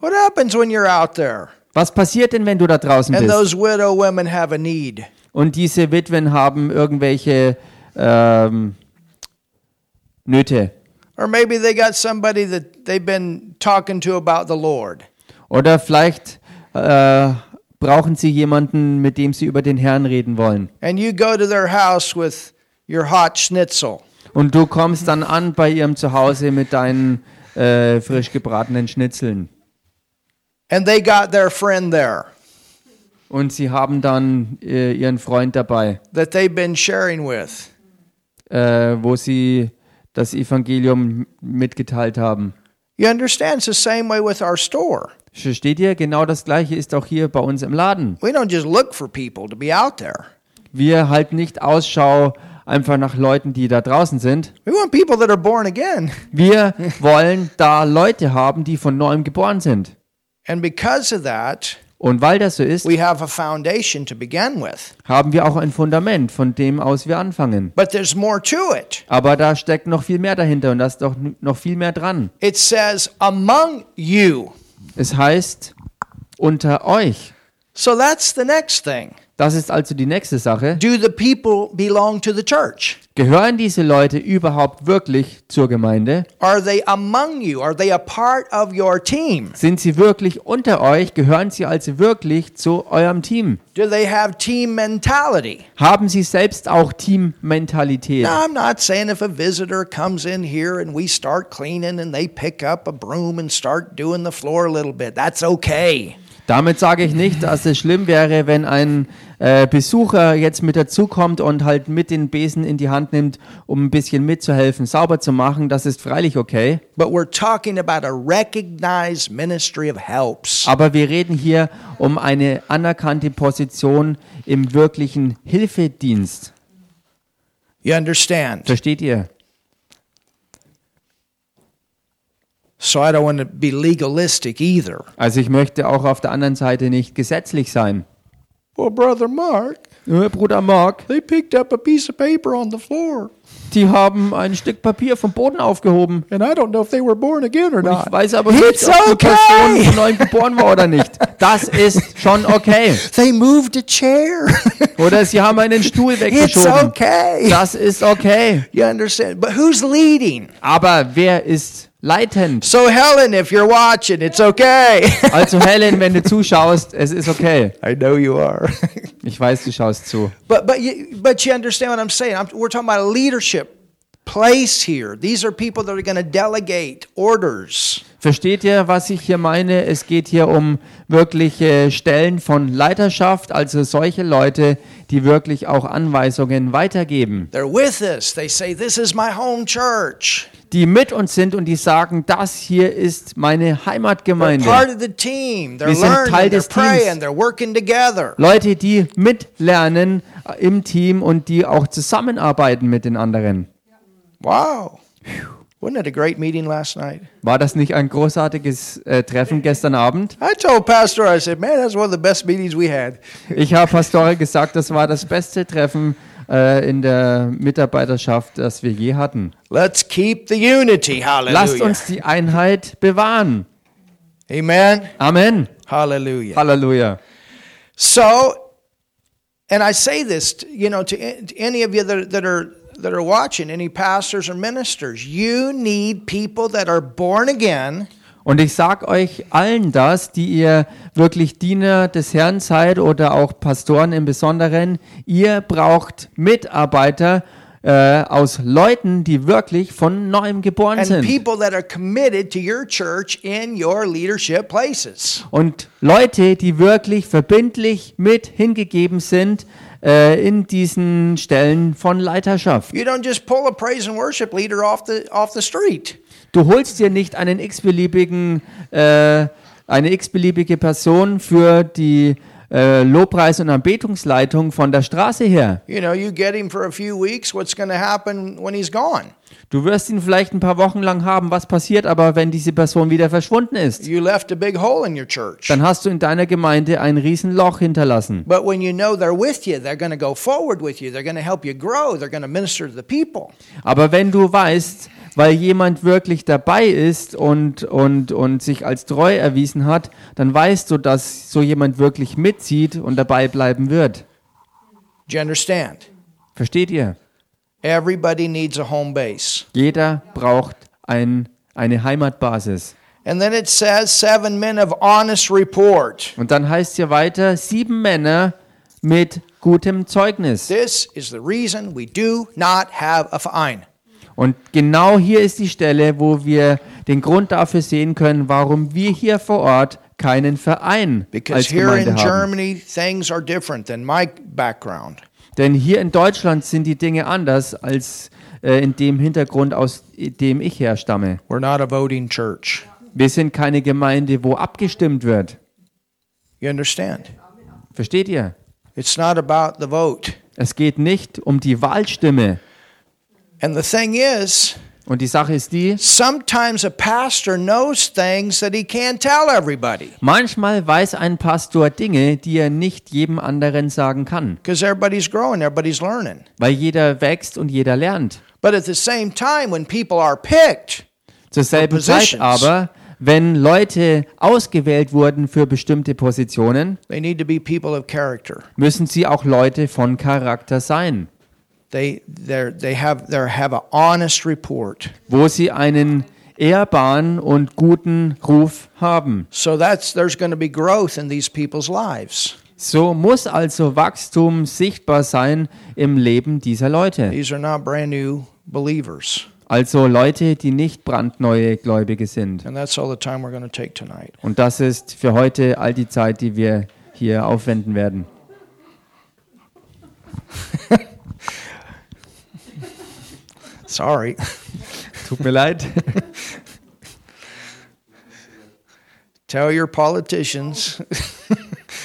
What 0.00 0.12
happens 0.24 0.54
when 0.54 0.70
you're 0.70 0.88
out 0.88 1.14
there 1.14 1.48
Was 1.74 1.92
passiert 1.92 2.32
denn, 2.32 2.46
wenn 2.46 2.58
du 2.58 2.66
da 2.66 2.78
draußen 2.78 3.14
and 3.14 3.26
bist? 3.26 3.38
those 3.38 3.54
widow 3.54 3.94
women 3.94 4.32
have 4.32 4.54
a 4.54 4.58
need? 4.58 5.02
Und 5.32 5.56
diese 5.56 5.92
Witwen 5.92 6.32
haben 6.32 6.70
irgendwelche 6.70 7.58
ähm, 7.94 8.76
Nöte. 10.24 10.77
Or 11.18 11.26
maybe 11.26 11.58
they 11.58 11.74
got 11.74 11.94
somebody 11.96 12.44
that 12.46 12.84
they've 12.86 13.04
been 13.04 13.56
talking 13.58 14.00
to 14.02 14.14
about 14.16 14.46
the 14.46 14.56
Lord. 14.56 15.02
Oder 15.50 15.78
vielleicht 15.80 16.38
äh, 16.74 17.32
brauchen 17.80 18.14
sie 18.14 18.30
jemanden, 18.30 18.98
mit 18.98 19.18
dem 19.18 19.32
sie 19.32 19.46
über 19.46 19.60
den 19.62 19.76
Herrn 19.76 20.06
reden 20.06 20.36
wollen. 20.38 20.68
And 20.80 20.98
you 20.98 21.12
go 21.12 21.36
to 21.36 21.46
their 21.46 21.66
house 21.72 22.14
with 22.14 22.54
your 22.88 23.10
hot 23.10 23.36
schnitzel. 23.36 23.98
Und 24.32 24.54
du 24.54 24.66
kommst 24.66 25.08
dann 25.08 25.22
an 25.24 25.54
bei 25.54 25.70
ihrem 25.70 25.96
Zuhause 25.96 26.52
mit 26.52 26.72
deinen 26.72 27.24
äh, 27.56 28.00
frisch 28.00 28.30
gebratenen 28.30 28.86
Schnitzeln. 28.86 29.48
And 30.70 30.86
they 30.86 31.00
got 31.02 31.32
their 31.32 31.50
friend 31.50 31.90
there 31.92 32.26
Und 33.30 33.52
sie 33.52 33.70
haben 33.70 34.00
dann 34.02 34.58
äh, 34.62 34.92
ihren 34.92 35.18
Freund 35.18 35.56
dabei, 35.56 36.00
that 36.14 36.32
they've 36.32 36.54
been 36.54 36.76
sharing 36.76 37.26
with. 37.26 37.70
äh, 38.50 38.96
wo 39.02 39.16
sie 39.16 39.70
das 40.18 40.34
Evangelium 40.34 41.26
mitgeteilt 41.40 42.18
haben. 42.18 42.52
You 42.96 43.08
understand? 43.08 43.58
It's 43.58 43.66
the 43.66 43.72
same 43.72 44.08
way 44.08 44.20
with 44.20 44.42
our 44.42 44.56
store. 44.56 45.10
Versteht 45.32 45.78
ihr? 45.78 45.94
Genau 45.94 46.26
das 46.26 46.44
gleiche 46.44 46.74
ist 46.74 46.92
auch 46.94 47.06
hier 47.06 47.28
bei 47.28 47.38
uns 47.38 47.62
im 47.62 47.72
Laden. 47.72 48.18
We 48.20 48.30
don't 48.30 48.50
just 48.50 48.66
look 48.66 48.92
for 48.92 49.08
people 49.08 49.48
to 49.48 49.56
be 49.56 49.72
out 49.72 49.98
there. 49.98 50.24
Wir 50.72 51.08
halten 51.08 51.36
nicht 51.36 51.62
Ausschau 51.62 52.32
einfach 52.66 52.96
nach 52.96 53.14
Leuten, 53.14 53.52
die 53.52 53.68
da 53.68 53.80
draußen 53.80 54.18
sind. 54.18 54.52
We 54.64 54.72
want 54.72 54.90
people 54.90 55.16
that 55.16 55.30
are 55.30 55.38
born 55.38 55.66
again. 55.66 56.10
Wir 56.32 56.74
wollen 56.98 57.50
da 57.56 57.84
Leute 57.84 58.34
haben, 58.34 58.64
die 58.64 58.76
von 58.76 58.96
neuem 58.96 59.22
geboren 59.22 59.60
sind. 59.60 59.96
And 60.48 60.60
because 60.60 61.14
of 61.14 61.22
that, 61.22 61.76
Und 61.98 62.20
weil 62.20 62.38
das 62.38 62.56
so 62.56 62.62
ist, 62.62 62.88
we 62.88 63.02
have 63.02 63.22
a 63.22 63.26
foundation 63.26 64.06
to 64.06 64.14
begin 64.14 64.62
with. 64.62 64.94
haben 65.04 65.32
wir 65.32 65.44
auch 65.44 65.56
ein 65.56 65.72
Fundament, 65.72 66.30
von 66.30 66.54
dem 66.54 66.78
aus 66.78 67.08
wir 67.08 67.18
anfangen. 67.18 67.72
But 67.74 67.90
there's 67.90 68.14
more 68.14 68.40
to 68.40 68.74
it. 68.76 69.04
Aber 69.08 69.36
da 69.36 69.56
steckt 69.56 69.88
noch 69.88 70.04
viel 70.04 70.20
mehr 70.20 70.36
dahinter 70.36 70.70
und 70.70 70.78
da 70.78 70.86
ist 70.86 70.98
doch 70.98 71.16
noch 71.40 71.56
viel 71.56 71.74
mehr 71.74 71.90
dran. 71.90 72.30
It 72.40 72.56
says, 72.56 73.10
among 73.18 73.84
you. 73.96 74.52
Es 74.94 75.16
heißt 75.16 75.74
unter 76.38 76.84
euch. 76.84 77.34
So 77.74 77.96
that's 77.96 78.32
the 78.32 78.44
next 78.44 78.84
thing. 78.84 79.14
Das 79.38 79.54
ist 79.54 79.70
also 79.70 79.94
die 79.94 80.04
nächste 80.04 80.40
Sache. 80.40 80.76
Do 80.78 80.96
the 81.00 81.08
people 81.08 81.68
belong 81.72 82.20
to 82.22 82.32
the 82.32 82.42
church? 82.42 82.98
Gehören 83.14 83.56
diese 83.56 83.82
Leute 83.82 84.18
überhaupt 84.18 84.88
wirklich 84.88 85.44
zur 85.46 85.68
Gemeinde? 85.68 86.24
Are 86.40 86.60
they 86.60 86.82
among 86.86 87.40
you? 87.40 87.62
Are 87.62 87.74
they 87.74 87.92
a 87.92 87.98
part 87.98 88.52
of 88.52 88.76
your 88.76 89.00
team? 89.00 89.52
Sind 89.54 89.78
sie 89.78 89.96
wirklich 89.96 90.44
unter 90.44 90.80
euch? 90.80 91.14
Gehören 91.14 91.52
sie 91.52 91.66
also 91.66 92.00
wirklich 92.00 92.56
zu 92.56 92.84
eurem 92.90 93.22
Team? 93.22 93.60
Do 93.74 93.86
they 93.88 94.08
have 94.08 94.38
team 94.38 94.74
mentality? 94.74 95.60
Haben 95.76 96.08
sie 96.08 96.24
selbst 96.24 96.68
auch 96.68 96.92
Teammentalität? 96.92 98.24
Now, 98.24 98.44
I'm 98.44 98.52
not 98.52 98.80
saying 98.80 99.08
if 99.08 99.22
a 99.22 99.28
visitor 99.28 99.84
comes 99.84 100.24
in 100.24 100.42
here 100.42 100.80
and 100.80 100.96
we 100.96 101.06
start 101.06 101.52
cleaning 101.52 102.00
and 102.00 102.12
they 102.12 102.26
pick 102.26 102.64
up 102.64 102.88
a 102.88 102.92
broom 102.92 103.38
and 103.38 103.52
start 103.52 103.96
doing 103.96 104.24
the 104.24 104.32
floor 104.32 104.66
a 104.66 104.72
little 104.72 104.92
bit, 104.92 105.14
that's 105.14 105.44
okay. 105.44 106.16
Damit 106.48 106.78
sage 106.78 107.04
ich 107.04 107.14
nicht, 107.14 107.42
dass 107.42 107.66
es 107.66 107.76
schlimm 107.76 108.06
wäre, 108.06 108.46
wenn 108.46 108.64
ein 108.64 109.06
äh, 109.38 109.66
Besucher 109.66 110.32
jetzt 110.32 110.62
mit 110.62 110.76
dazukommt 110.76 111.42
und 111.42 111.62
halt 111.62 111.88
mit 111.88 112.10
den 112.10 112.30
Besen 112.30 112.64
in 112.64 112.78
die 112.78 112.88
Hand 112.88 113.12
nimmt, 113.12 113.38
um 113.66 113.84
ein 113.84 113.90
bisschen 113.90 114.24
mitzuhelfen, 114.24 114.86
sauber 114.86 115.20
zu 115.20 115.30
machen. 115.30 115.68
Das 115.68 115.84
ist 115.84 116.00
freilich 116.00 116.38
okay. 116.38 116.80
But 116.96 117.08
we're 117.08 117.28
talking 117.30 117.78
about 117.78 118.06
a 118.06 118.10
recognized 118.10 119.30
ministry 119.30 119.90
of 119.90 119.98
helps. 119.98 120.66
Aber 120.66 120.94
wir 120.94 121.10
reden 121.10 121.36
hier 121.36 121.68
um 121.98 122.16
eine 122.16 122.62
anerkannte 122.68 123.28
Position 123.28 124.16
im 124.46 124.72
wirklichen 124.72 125.36
Hilfedienst. 125.44 126.54
You 127.82 127.94
understand? 127.94 128.64
Versteht 128.64 129.02
ihr? 129.02 129.28
So 132.78 133.00
I 133.00 133.10
don't 133.12 133.24
want 133.24 133.38
to 133.40 133.44
be 133.44 133.70
legalistic 133.70 134.60
either. 134.60 135.04
Also 135.16 135.40
ich 135.40 135.48
möchte 135.48 135.88
auch 135.88 136.04
auf 136.04 136.20
der 136.20 136.30
anderen 136.30 136.54
Seite 136.56 136.90
nicht 136.90 137.14
gesetzlich 137.14 137.72
sein. 137.72 138.04
Well, 138.76 138.92
Brother 138.92 139.26
Mark, 139.26 139.76
Bruder 140.06 140.60
Mark, 140.60 141.04
they 141.08 141.20
picked 141.20 141.56
up 141.56 141.72
a 141.72 141.76
piece 141.76 142.08
of 142.08 142.16
paper 142.16 142.54
on 142.54 142.70
the 142.70 142.78
floor. 142.78 143.30
die 143.74 143.88
haben 143.88 144.32
ein 144.32 144.54
Stück 144.54 144.80
Papier 144.82 145.16
vom 145.16 145.32
Boden 145.32 145.58
aufgehoben. 145.58 146.24
And 146.30 146.40
I 146.40 146.52
don't 146.54 146.68
know 146.70 146.82
if 146.82 146.90
they 146.90 147.00
were 147.00 147.16
born 147.16 147.42
again 147.42 147.72
or 147.74 147.78
Und 147.78 147.86
not. 147.86 148.04
ich 148.06 148.12
weiß 148.12 148.34
aber 148.34 148.52
It's 148.52 148.86
nicht, 148.86 148.96
ob 149.10 149.18
die 149.18 149.26
Person 149.26 149.84
von 149.84 149.94
neuem 149.96 150.16
geboren 150.18 150.56
war 150.56 150.70
oder 150.72 150.86
nicht. 150.86 151.10
Das 151.40 151.64
ist 151.64 152.00
schon 152.20 152.46
okay. 152.46 152.94
They 153.16 153.32
moved 153.32 153.76
a 153.76 153.82
chair. 153.82 154.46
Oder 154.98 155.24
sie 155.26 155.40
haben 155.40 155.58
einen 155.58 155.82
Stuhl 155.82 156.12
it's 156.12 156.20
weggeschoben. 156.22 156.86
okay. 156.86 157.48
Das 157.50 157.74
ist 157.74 158.04
okay. 158.04 158.64
You 158.70 158.84
understand? 158.84 159.40
But 159.40 159.56
who's 159.56 159.82
leading? 159.82 160.48
Aber 160.60 161.04
wer 161.14 161.44
ist 161.44 161.87
leitend? 162.02 162.64
So 162.64 162.88
Helen, 162.88 163.34
if 163.34 163.50
you're 163.50 163.68
watching, 163.68 164.22
it's 164.22 164.40
okay. 164.40 165.10
Also 165.32 165.58
Helen, 165.58 165.98
wenn 166.00 166.14
du 166.14 166.22
zuschaust, 166.22 166.94
es 166.94 167.12
ist 167.12 167.28
okay. 167.28 167.72
I 167.82 167.94
know 167.94 168.16
you 168.16 168.38
are. 168.38 168.68
Ich 169.24 169.38
weiß, 169.38 169.64
du 169.64 169.72
schaust 169.72 170.06
zu. 170.06 170.30
but 170.46 170.66
but 170.66 170.80
you, 170.80 171.08
but 171.20 171.44
you 171.44 171.52
understand 171.52 171.90
what 171.90 171.98
I'm 171.98 172.08
saying? 172.08 172.34
I'm, 172.34 172.48
we're 172.54 172.68
talking 172.68 172.88
about 172.88 173.00
a 173.00 173.08
leadership 173.10 173.78
place 174.24 174.82
here. 174.82 175.16
These 175.16 175.44
are 175.44 175.52
people 175.52 175.82
that 175.84 175.92
are 175.92 176.02
going 176.02 176.16
to 176.16 176.22
delegate 176.22 177.06
orders. 177.14 178.04
Versteht 178.20 178.64
ihr, 178.64 178.88
was 178.88 179.10
ich 179.10 179.20
hier 179.20 179.38
meine? 179.38 179.84
Es 179.86 180.06
geht 180.06 180.28
hier 180.28 180.48
um 180.48 180.78
wirkliche 181.08 181.90
Stellen 181.90 182.38
von 182.38 182.68
Leiterschaft, 182.68 183.52
also 183.52 183.84
solche 183.84 184.22
Leute, 184.22 184.76
die 185.10 185.24
wirklich 185.24 185.66
auch 185.66 185.84
Anweisungen 185.84 186.72
weitergeben, 186.72 187.48
They're 187.52 187.72
with 187.72 188.00
us. 188.02 188.34
They 188.34 188.48
say, 188.48 188.74
"This 188.74 188.98
is 188.98 189.14
my 189.14 189.30
home 189.36 189.64
church." 189.64 190.48
die 190.72 190.86
mit 190.86 191.12
uns 191.12 191.34
sind 191.34 191.54
und 191.54 191.64
die 191.64 191.76
sagen, 191.76 192.24
das 192.26 192.56
hier 192.56 192.94
ist 192.94 193.36
meine 193.36 193.74
They're 193.74 193.86
Heimatgemeinde. 193.86 194.66
part 194.66 194.88
of 194.88 195.00
the 195.00 195.08
team. 195.08 195.78
They're 195.78 195.88
Wir 195.88 195.96
sind. 195.96 196.28
Teil 196.28 196.50
des 196.50 196.68
Teams. 196.68 197.24
Leute, 198.36 198.76
die 198.76 199.06
mitlernen 199.16 200.22
äh, 200.46 200.60
im 200.62 200.84
Team 200.84 201.22
und 201.22 201.48
die 201.48 201.64
auch 201.64 201.88
zusammenarbeiten 201.88 202.86
mit 202.88 203.04
den 203.04 203.16
anderen. 203.16 203.68
Wow. 204.40 205.00
Wasn't 205.24 205.57
it 205.80 206.06
a 206.06 206.10
great 206.10 206.38
meeting 206.38 206.66
last 206.66 206.96
night? 206.96 207.22
War 207.42 207.58
das 207.58 207.76
nicht 207.76 207.94
ein 207.94 208.08
großartiges 208.08 208.98
äh, 209.06 209.22
Treffen 209.22 209.62
gestern 209.62 209.94
Abend? 209.94 210.36
I 210.42 210.54
told 210.54 210.86
Pastor, 210.86 211.24
I 211.24 211.40
said, 211.40 211.60
man, 211.60 211.76
that's 211.76 211.94
one 211.94 212.04
of 212.04 212.10
the 212.10 212.18
best 212.18 212.46
meetings 212.46 212.74
we 212.76 212.88
had. 212.90 213.20
Ich 213.54 213.72
habe 213.74 213.90
Pastore 213.90 214.36
gesagt, 214.36 214.74
das 214.76 214.90
war 214.90 215.06
das 215.06 215.24
beste 215.24 215.64
Treffen 215.64 216.16
äh, 216.48 216.88
in 216.88 217.02
der 217.02 217.52
Mitarbeiterschaft, 217.56 218.58
das 218.58 218.82
wir 218.82 218.90
je 218.90 219.14
hatten. 219.14 219.52
Let's 219.70 220.06
keep 220.06 220.48
the 220.48 220.56
unity. 220.56 221.20
Lasst 221.20 221.54
Hallelujah. 221.54 221.84
uns 221.84 222.06
die 222.06 222.22
Einheit 222.22 222.98
bewahren. 223.00 223.66
Amen. 224.50 225.02
Amen. 225.18 225.68
Hallelujah. 225.86 226.56
Halleluja. 226.56 227.18
So, 227.96 228.54
and 229.70 229.82
I 229.82 229.92
say 229.92 230.24
this, 230.24 230.56
you 230.70 230.88
know, 230.88 231.02
to, 231.02 231.16
to 231.16 231.56
any 231.58 231.82
of 231.82 231.94
you 231.94 232.02
that, 232.02 232.30
that 232.30 232.44
are 232.44 232.72
that 232.98 233.12
are 233.12 233.22
watching, 233.22 233.70
any 233.70 233.88
pastors 233.88 234.48
or 234.48 234.54
ministers, 234.54 235.26
you 235.26 235.72
need 235.72 236.26
people 236.26 236.68
that 236.68 236.88
are 236.88 237.00
born 237.00 237.48
again, 237.48 238.08
Und 238.48 238.62
ich 238.62 238.72
sag 238.72 239.06
euch 239.06 239.44
allen 239.50 239.92
das, 239.92 240.32
die 240.32 240.46
ihr 240.46 240.86
wirklich 241.12 241.58
Diener 241.58 242.08
des 242.08 242.32
Herrn 242.32 242.60
seid 242.60 242.98
oder 242.98 243.34
auch 243.34 243.52
Pastoren 243.60 244.12
im 244.12 244.24
Besonderen, 244.24 244.98
ihr 245.26 245.60
braucht 245.60 246.30
Mitarbeiter 246.34 247.44
äh, 247.82 248.22
aus 248.22 248.58
Leuten, 248.62 249.24
die 249.24 249.46
wirklich 249.46 249.92
von 249.92 250.30
neuem 250.30 250.62
geboren 250.62 250.98
and 250.98 251.06
sind. 251.06 251.26
people 251.26 251.56
that 251.58 251.72
are 251.72 251.82
committed 251.82 252.52
to 252.52 252.58
your 252.58 252.86
church 252.86 253.38
in 253.42 253.82
your 253.82 254.06
leadership 254.06 254.68
places. 254.68 255.44
Und 255.50 255.88
Leute, 256.00 256.56
die 256.56 256.78
wirklich 256.78 257.26
verbindlich 257.26 258.14
mit 258.16 258.46
hingegeben 258.46 259.20
sind 259.20 259.66
äh, 260.02 260.46
in 260.46 260.66
diesen 260.66 261.36
Stellen 261.36 261.94
von 261.94 262.18
Leiterschaft. 262.20 262.94
You 262.94 263.02
don't 263.02 263.24
just 263.24 263.46
pull 263.46 263.66
a 263.68 263.72
praise 263.72 264.08
and 264.08 264.18
worship 264.18 264.52
leader 264.52 264.82
off 264.84 265.02
the 265.06 265.28
off 265.30 265.52
the 265.52 265.62
street. 265.62 266.18
Du 266.52 266.66
holst 266.66 266.98
dir 266.98 267.10
nicht 267.10 267.36
einen 267.36 267.60
x-beliebigen, 267.60 268.62
äh, 268.90 269.46
eine 269.86 270.12
x-beliebige 270.12 270.76
Person 270.76 271.40
für 271.40 271.84
die 271.84 272.36
äh, 272.70 273.02
Lobpreis- 273.02 273.60
und 273.60 273.70
Anbetungsleitung 273.70 274.72
von 274.72 274.92
der 274.92 275.02
Straße 275.02 275.44
her. 275.44 275.82
You 275.86 276.00
know, 276.00 276.12
you 276.12 276.32
get 276.32 276.54
him 276.54 276.70
for 276.70 276.84
a 276.84 276.90
few 276.90 277.16
weeks. 277.18 277.54
What's 277.54 277.74
going 277.74 277.88
to 277.88 277.96
happen 277.96 278.58
when 278.58 278.74
he's 278.74 278.90
gone? 278.90 279.32
Du 279.70 279.84
wirst 279.84 280.08
ihn 280.10 280.20
vielleicht 280.20 280.52
ein 280.52 280.60
paar 280.60 280.78
Wochen 280.78 281.02
lang 281.02 281.24
haben. 281.24 281.50
Was 281.50 281.66
passiert 281.66 282.06
aber, 282.06 282.36
wenn 282.36 282.50
diese 282.50 282.72
Person 282.72 283.10
wieder 283.10 283.30
verschwunden 283.30 283.76
ist? 283.76 284.06
You 284.06 284.20
left 284.20 284.50
a 284.52 284.54
big 284.54 284.78
hole 284.78 285.06
in 285.06 285.18
your 285.18 285.26
church. 285.26 285.68
Dann 285.68 285.82
hast 285.82 286.04
du 286.04 286.10
in 286.10 286.18
deiner 286.18 286.46
Gemeinde 286.46 287.00
ein 287.00 287.18
Riesenloch 287.18 287.78
hinterlassen. 287.78 288.44
But 288.46 288.64
when 288.64 288.80
you 288.80 288.92
know 288.92 289.14
they're 289.14 289.38
with 289.38 289.66
you, 289.66 289.76
they're 289.76 289.96
going 289.96 290.12
to 290.12 290.18
go 290.18 290.34
forward 290.34 290.82
with 290.82 291.00
you. 291.00 291.10
They're 291.10 291.24
going 291.24 291.36
to 291.36 291.42
help 291.42 291.64
you 291.64 291.74
grow. 291.74 292.16
They're 292.16 292.30
going 292.30 292.42
to 292.42 292.48
minister 292.48 292.88
to 292.88 292.94
the 292.94 293.02
people. 293.02 293.52
Aber 293.82 294.12
wenn 294.12 294.30
du 294.30 294.52
weißt, 294.52 295.10
weil 295.36 295.52
jemand 295.52 296.02
wirklich 296.02 296.44
dabei 296.44 296.86
ist 296.86 297.36
und, 297.36 297.84
und, 297.84 298.32
und 298.32 298.62
sich 298.62 298.84
als 298.84 299.04
treu 299.04 299.36
erwiesen 299.36 299.84
hat, 299.84 300.10
dann 300.34 300.52
weißt 300.52 300.90
du, 300.90 300.98
dass 300.98 301.52
so 301.52 301.62
jemand 301.62 301.98
wirklich 301.98 302.36
mitzieht 302.36 302.96
und 302.96 303.16
dabei 303.16 303.46
bleiben 303.46 303.88
wird. 303.88 304.24
Do 305.28 305.36
you 305.36 305.40
understand? 305.40 306.10
Versteht 306.54 306.90
ihr? 306.90 307.16
Everybody 307.82 308.48
needs 308.48 308.78
a 308.78 308.90
home 308.90 309.12
base. 309.14 309.64
Jeder 309.72 310.22
braucht 310.34 310.76
ein, 311.06 311.48
eine 311.74 312.02
Heimatbasis. 312.02 312.94
And 313.24 313.40
then 313.40 313.52
it 313.52 313.68
says 313.68 314.10
seven 314.10 314.58
men 314.58 314.78
of 314.78 314.92
honest 315.00 315.50
report. 315.50 316.32
Und 316.36 316.50
dann 316.50 316.68
heißt 316.68 316.92
es 316.92 316.96
hier 316.96 317.10
weiter, 317.10 317.56
sieben 317.56 318.00
Männer 318.02 318.54
mit 319.02 319.40
gutem 319.60 320.06
Zeugnis. 320.06 320.66
This 320.66 321.08
is 321.14 321.30
the 321.30 321.38
reason 321.38 321.94
we 321.94 322.06
do 322.06 322.48
not 322.56 322.88
have 322.90 323.32
a 323.32 323.38
fine. 323.38 323.82
Und 324.34 324.54
genau 324.72 325.18
hier 325.18 325.40
ist 325.40 325.58
die 325.58 325.68
Stelle, 325.68 326.18
wo 326.18 326.44
wir 326.44 326.78
den 327.08 327.20
Grund 327.20 327.50
dafür 327.52 327.82
sehen 327.82 328.14
können, 328.14 328.48
warum 328.48 328.94
wir 328.94 329.10
hier 329.10 329.38
vor 329.38 329.58
Ort 329.60 329.98
keinen 330.16 330.56
Verein 330.56 331.26
Because 331.30 331.56
als 331.56 331.70
here 331.70 331.98
in 331.98 332.04
Gemeinde 332.04 332.22
haben. 332.22 332.28
Germany, 332.28 332.74
things 332.74 333.30
are 333.30 333.42
different 333.42 333.86
than 333.86 334.04
my 334.04 334.28
background. 334.54 335.22
Denn 335.58 335.74
hier 335.74 336.00
in 336.00 336.12
Deutschland 336.12 336.64
sind 336.64 336.84
die 336.84 336.96
Dinge 336.96 337.26
anders 337.26 337.74
als 337.74 338.30
äh, 338.62 338.82
in 338.82 338.94
dem 338.94 339.18
Hintergrund, 339.18 339.74
aus 339.74 340.04
dem 340.16 340.60
ich 340.60 340.78
herstamme. 340.78 341.40
We're 341.48 341.60
not 341.60 341.80
a 341.80 341.90
voting 341.90 342.28
church. 342.28 342.86
Wir 343.12 343.28
sind 343.28 343.52
keine 343.52 343.82
Gemeinde, 343.82 344.44
wo 344.44 344.54
abgestimmt 344.54 345.24
wird. 345.24 345.58
You 346.60 346.70
understand? 346.70 347.32
Versteht 347.92 348.28
ihr? 348.28 348.54
It's 348.94 349.16
not 349.16 349.36
about 349.36 349.84
the 349.84 349.90
vote. 349.90 350.32
Es 350.56 350.74
geht 350.74 350.98
nicht 350.98 351.40
um 351.40 351.58
die 351.58 351.82
Wahlstimme. 351.82 352.60
And 353.60 353.76
the 353.76 353.82
thing 353.82 354.14
is, 354.14 354.76
Und 355.08 355.22
die 355.22 355.26
Sache 355.26 355.54
ist 355.54 355.72
die, 355.72 355.96
sometimes 355.98 356.84
a 356.84 356.90
pastor 356.90 357.56
knows 357.56 358.12
things 358.12 358.60
that 358.60 358.74
he 358.74 358.82
can't 358.82 359.18
tell 359.20 359.48
everybody 359.50 360.10
manchmal 360.20 360.86
weiß 360.86 361.14
ein 361.14 361.38
Pastor 361.38 361.88
Dinge, 361.88 362.36
die 362.36 362.58
er 362.58 362.68
nicht 362.68 363.10
jedem 363.10 363.38
anderen 363.38 363.88
sagen 363.88 364.26
kann, 364.26 364.56
because 364.56 364.84
everybody's 364.84 365.30
growing, 365.30 365.62
everybody's 365.62 366.02
learning. 366.02 366.40
weil 366.58 366.72
jeder 366.72 367.22
wächst 367.22 367.56
und 367.56 367.70
jeder 367.70 367.96
lernt. 367.96 368.40
But 368.60 368.74
at 368.74 368.84
the 368.84 368.94
same 368.94 369.32
time, 369.32 369.70
when 369.70 369.86
people 369.86 370.18
are 370.18 370.36
picked, 370.36 371.06
Zur 371.50 371.64
selben 371.64 372.00
Zeit 372.00 372.38
aber, 372.38 372.90
wenn 373.18 373.54
Leute 373.54 374.26
ausgewählt 374.36 375.14
wurden 375.14 375.48
für 375.48 375.66
bestimmte 375.66 376.14
Positionen, 376.14 376.98
müssen 378.76 379.06
sie 379.06 379.26
auch 379.26 379.44
Leute 379.44 379.88
von 379.88 380.16
Charakter 380.18 380.80
sein, 380.80 381.28
they 381.90 382.22
they 382.26 382.94
have 382.94 383.28
they 383.30 383.48
have 383.48 383.74
an 383.74 383.82
honest 383.92 384.44
report. 384.44 385.10
wo 385.28 385.48
sie 385.48 385.70
einen 385.70 386.24
ehrbaren 386.56 387.38
und 387.38 387.76
guten 387.76 388.36
Ruf 388.46 388.88
haben. 389.00 389.46
So 389.50 389.76
that's 389.76 390.12
there's 390.12 390.36
going 390.36 390.50
to 390.50 390.56
be 390.56 390.68
growth 390.68 391.16
in 391.16 391.28
these 391.28 391.50
people's 391.50 391.88
lives. 391.88 392.56
So 392.76 393.12
muss 393.12 393.46
also 393.46 393.96
Wachstum 393.96 394.64
sichtbar 394.64 395.24
sein 395.24 395.68
im 395.96 396.16
Leben 396.16 396.60
dieser 396.60 396.88
Leute. 396.88 397.30
These 397.30 397.52
are 397.54 397.60
not 397.60 397.84
brand 397.84 398.10
new 398.10 398.44
believers. 398.66 399.46
Also 399.66 400.06
Leute, 400.06 400.56
die 400.56 400.70
nicht 400.70 401.04
brandneue 401.04 401.76
Gläubige 401.76 402.26
sind. 402.26 402.64
And 402.64 402.76
that's 402.76 402.98
all 402.98 403.10
the 403.10 403.16
time 403.16 403.42
we're 403.42 403.50
going 403.50 403.62
to 403.62 403.68
take 403.68 403.92
tonight. 403.94 404.32
Und 404.42 404.58
das 404.58 404.80
ist 404.80 405.14
für 405.14 405.32
heute 405.32 405.76
all 405.78 405.92
die 405.92 406.08
Zeit, 406.08 406.40
die 406.40 406.56
wir 406.56 406.86
hier 407.12 407.46
aufwenden 407.46 407.94
werden. 407.94 408.24
Sorry. 413.88 414.36
Tut 415.28 415.40
mir 415.40 415.50
leid. 415.50 415.84
Tell 419.46 419.70
your 419.72 419.86
politicians 419.86 421.02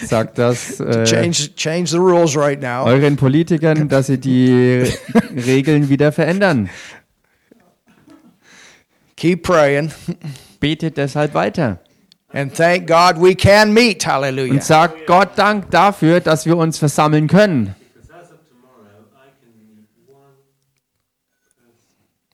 Sagt 0.06 0.38
das 0.38 0.80
äh, 0.80 1.04
change 1.06 1.54
change 1.56 1.88
the 1.92 1.98
rules 1.98 2.36
right 2.38 2.62
now. 2.62 2.86
euren 2.86 3.18
Politikern, 3.18 3.90
dass 3.90 4.08
sie 4.08 4.18
die 4.18 4.84
Regeln 5.36 5.90
wieder 5.90 6.12
verändern. 6.14 6.70
Keep 9.18 9.44
praying 9.44 9.92
Betet 10.62 10.96
deshalb 10.98 11.34
weiter. 11.34 11.80
and 12.34 12.54
thank 12.56 12.88
God 12.88 13.18
we 13.22 13.36
can 13.36 13.74
meet. 13.74 14.06
Hallelujah. 14.08 14.54
Und 14.54 14.64
sagt 14.64 15.06
Gott 15.06 15.32
Dank 15.38 15.70
dafür, 15.70 16.22
dass 16.22 16.46
wir 16.46 16.56
uns 16.58 16.78
versammeln 16.80 17.28
können. 17.28 17.76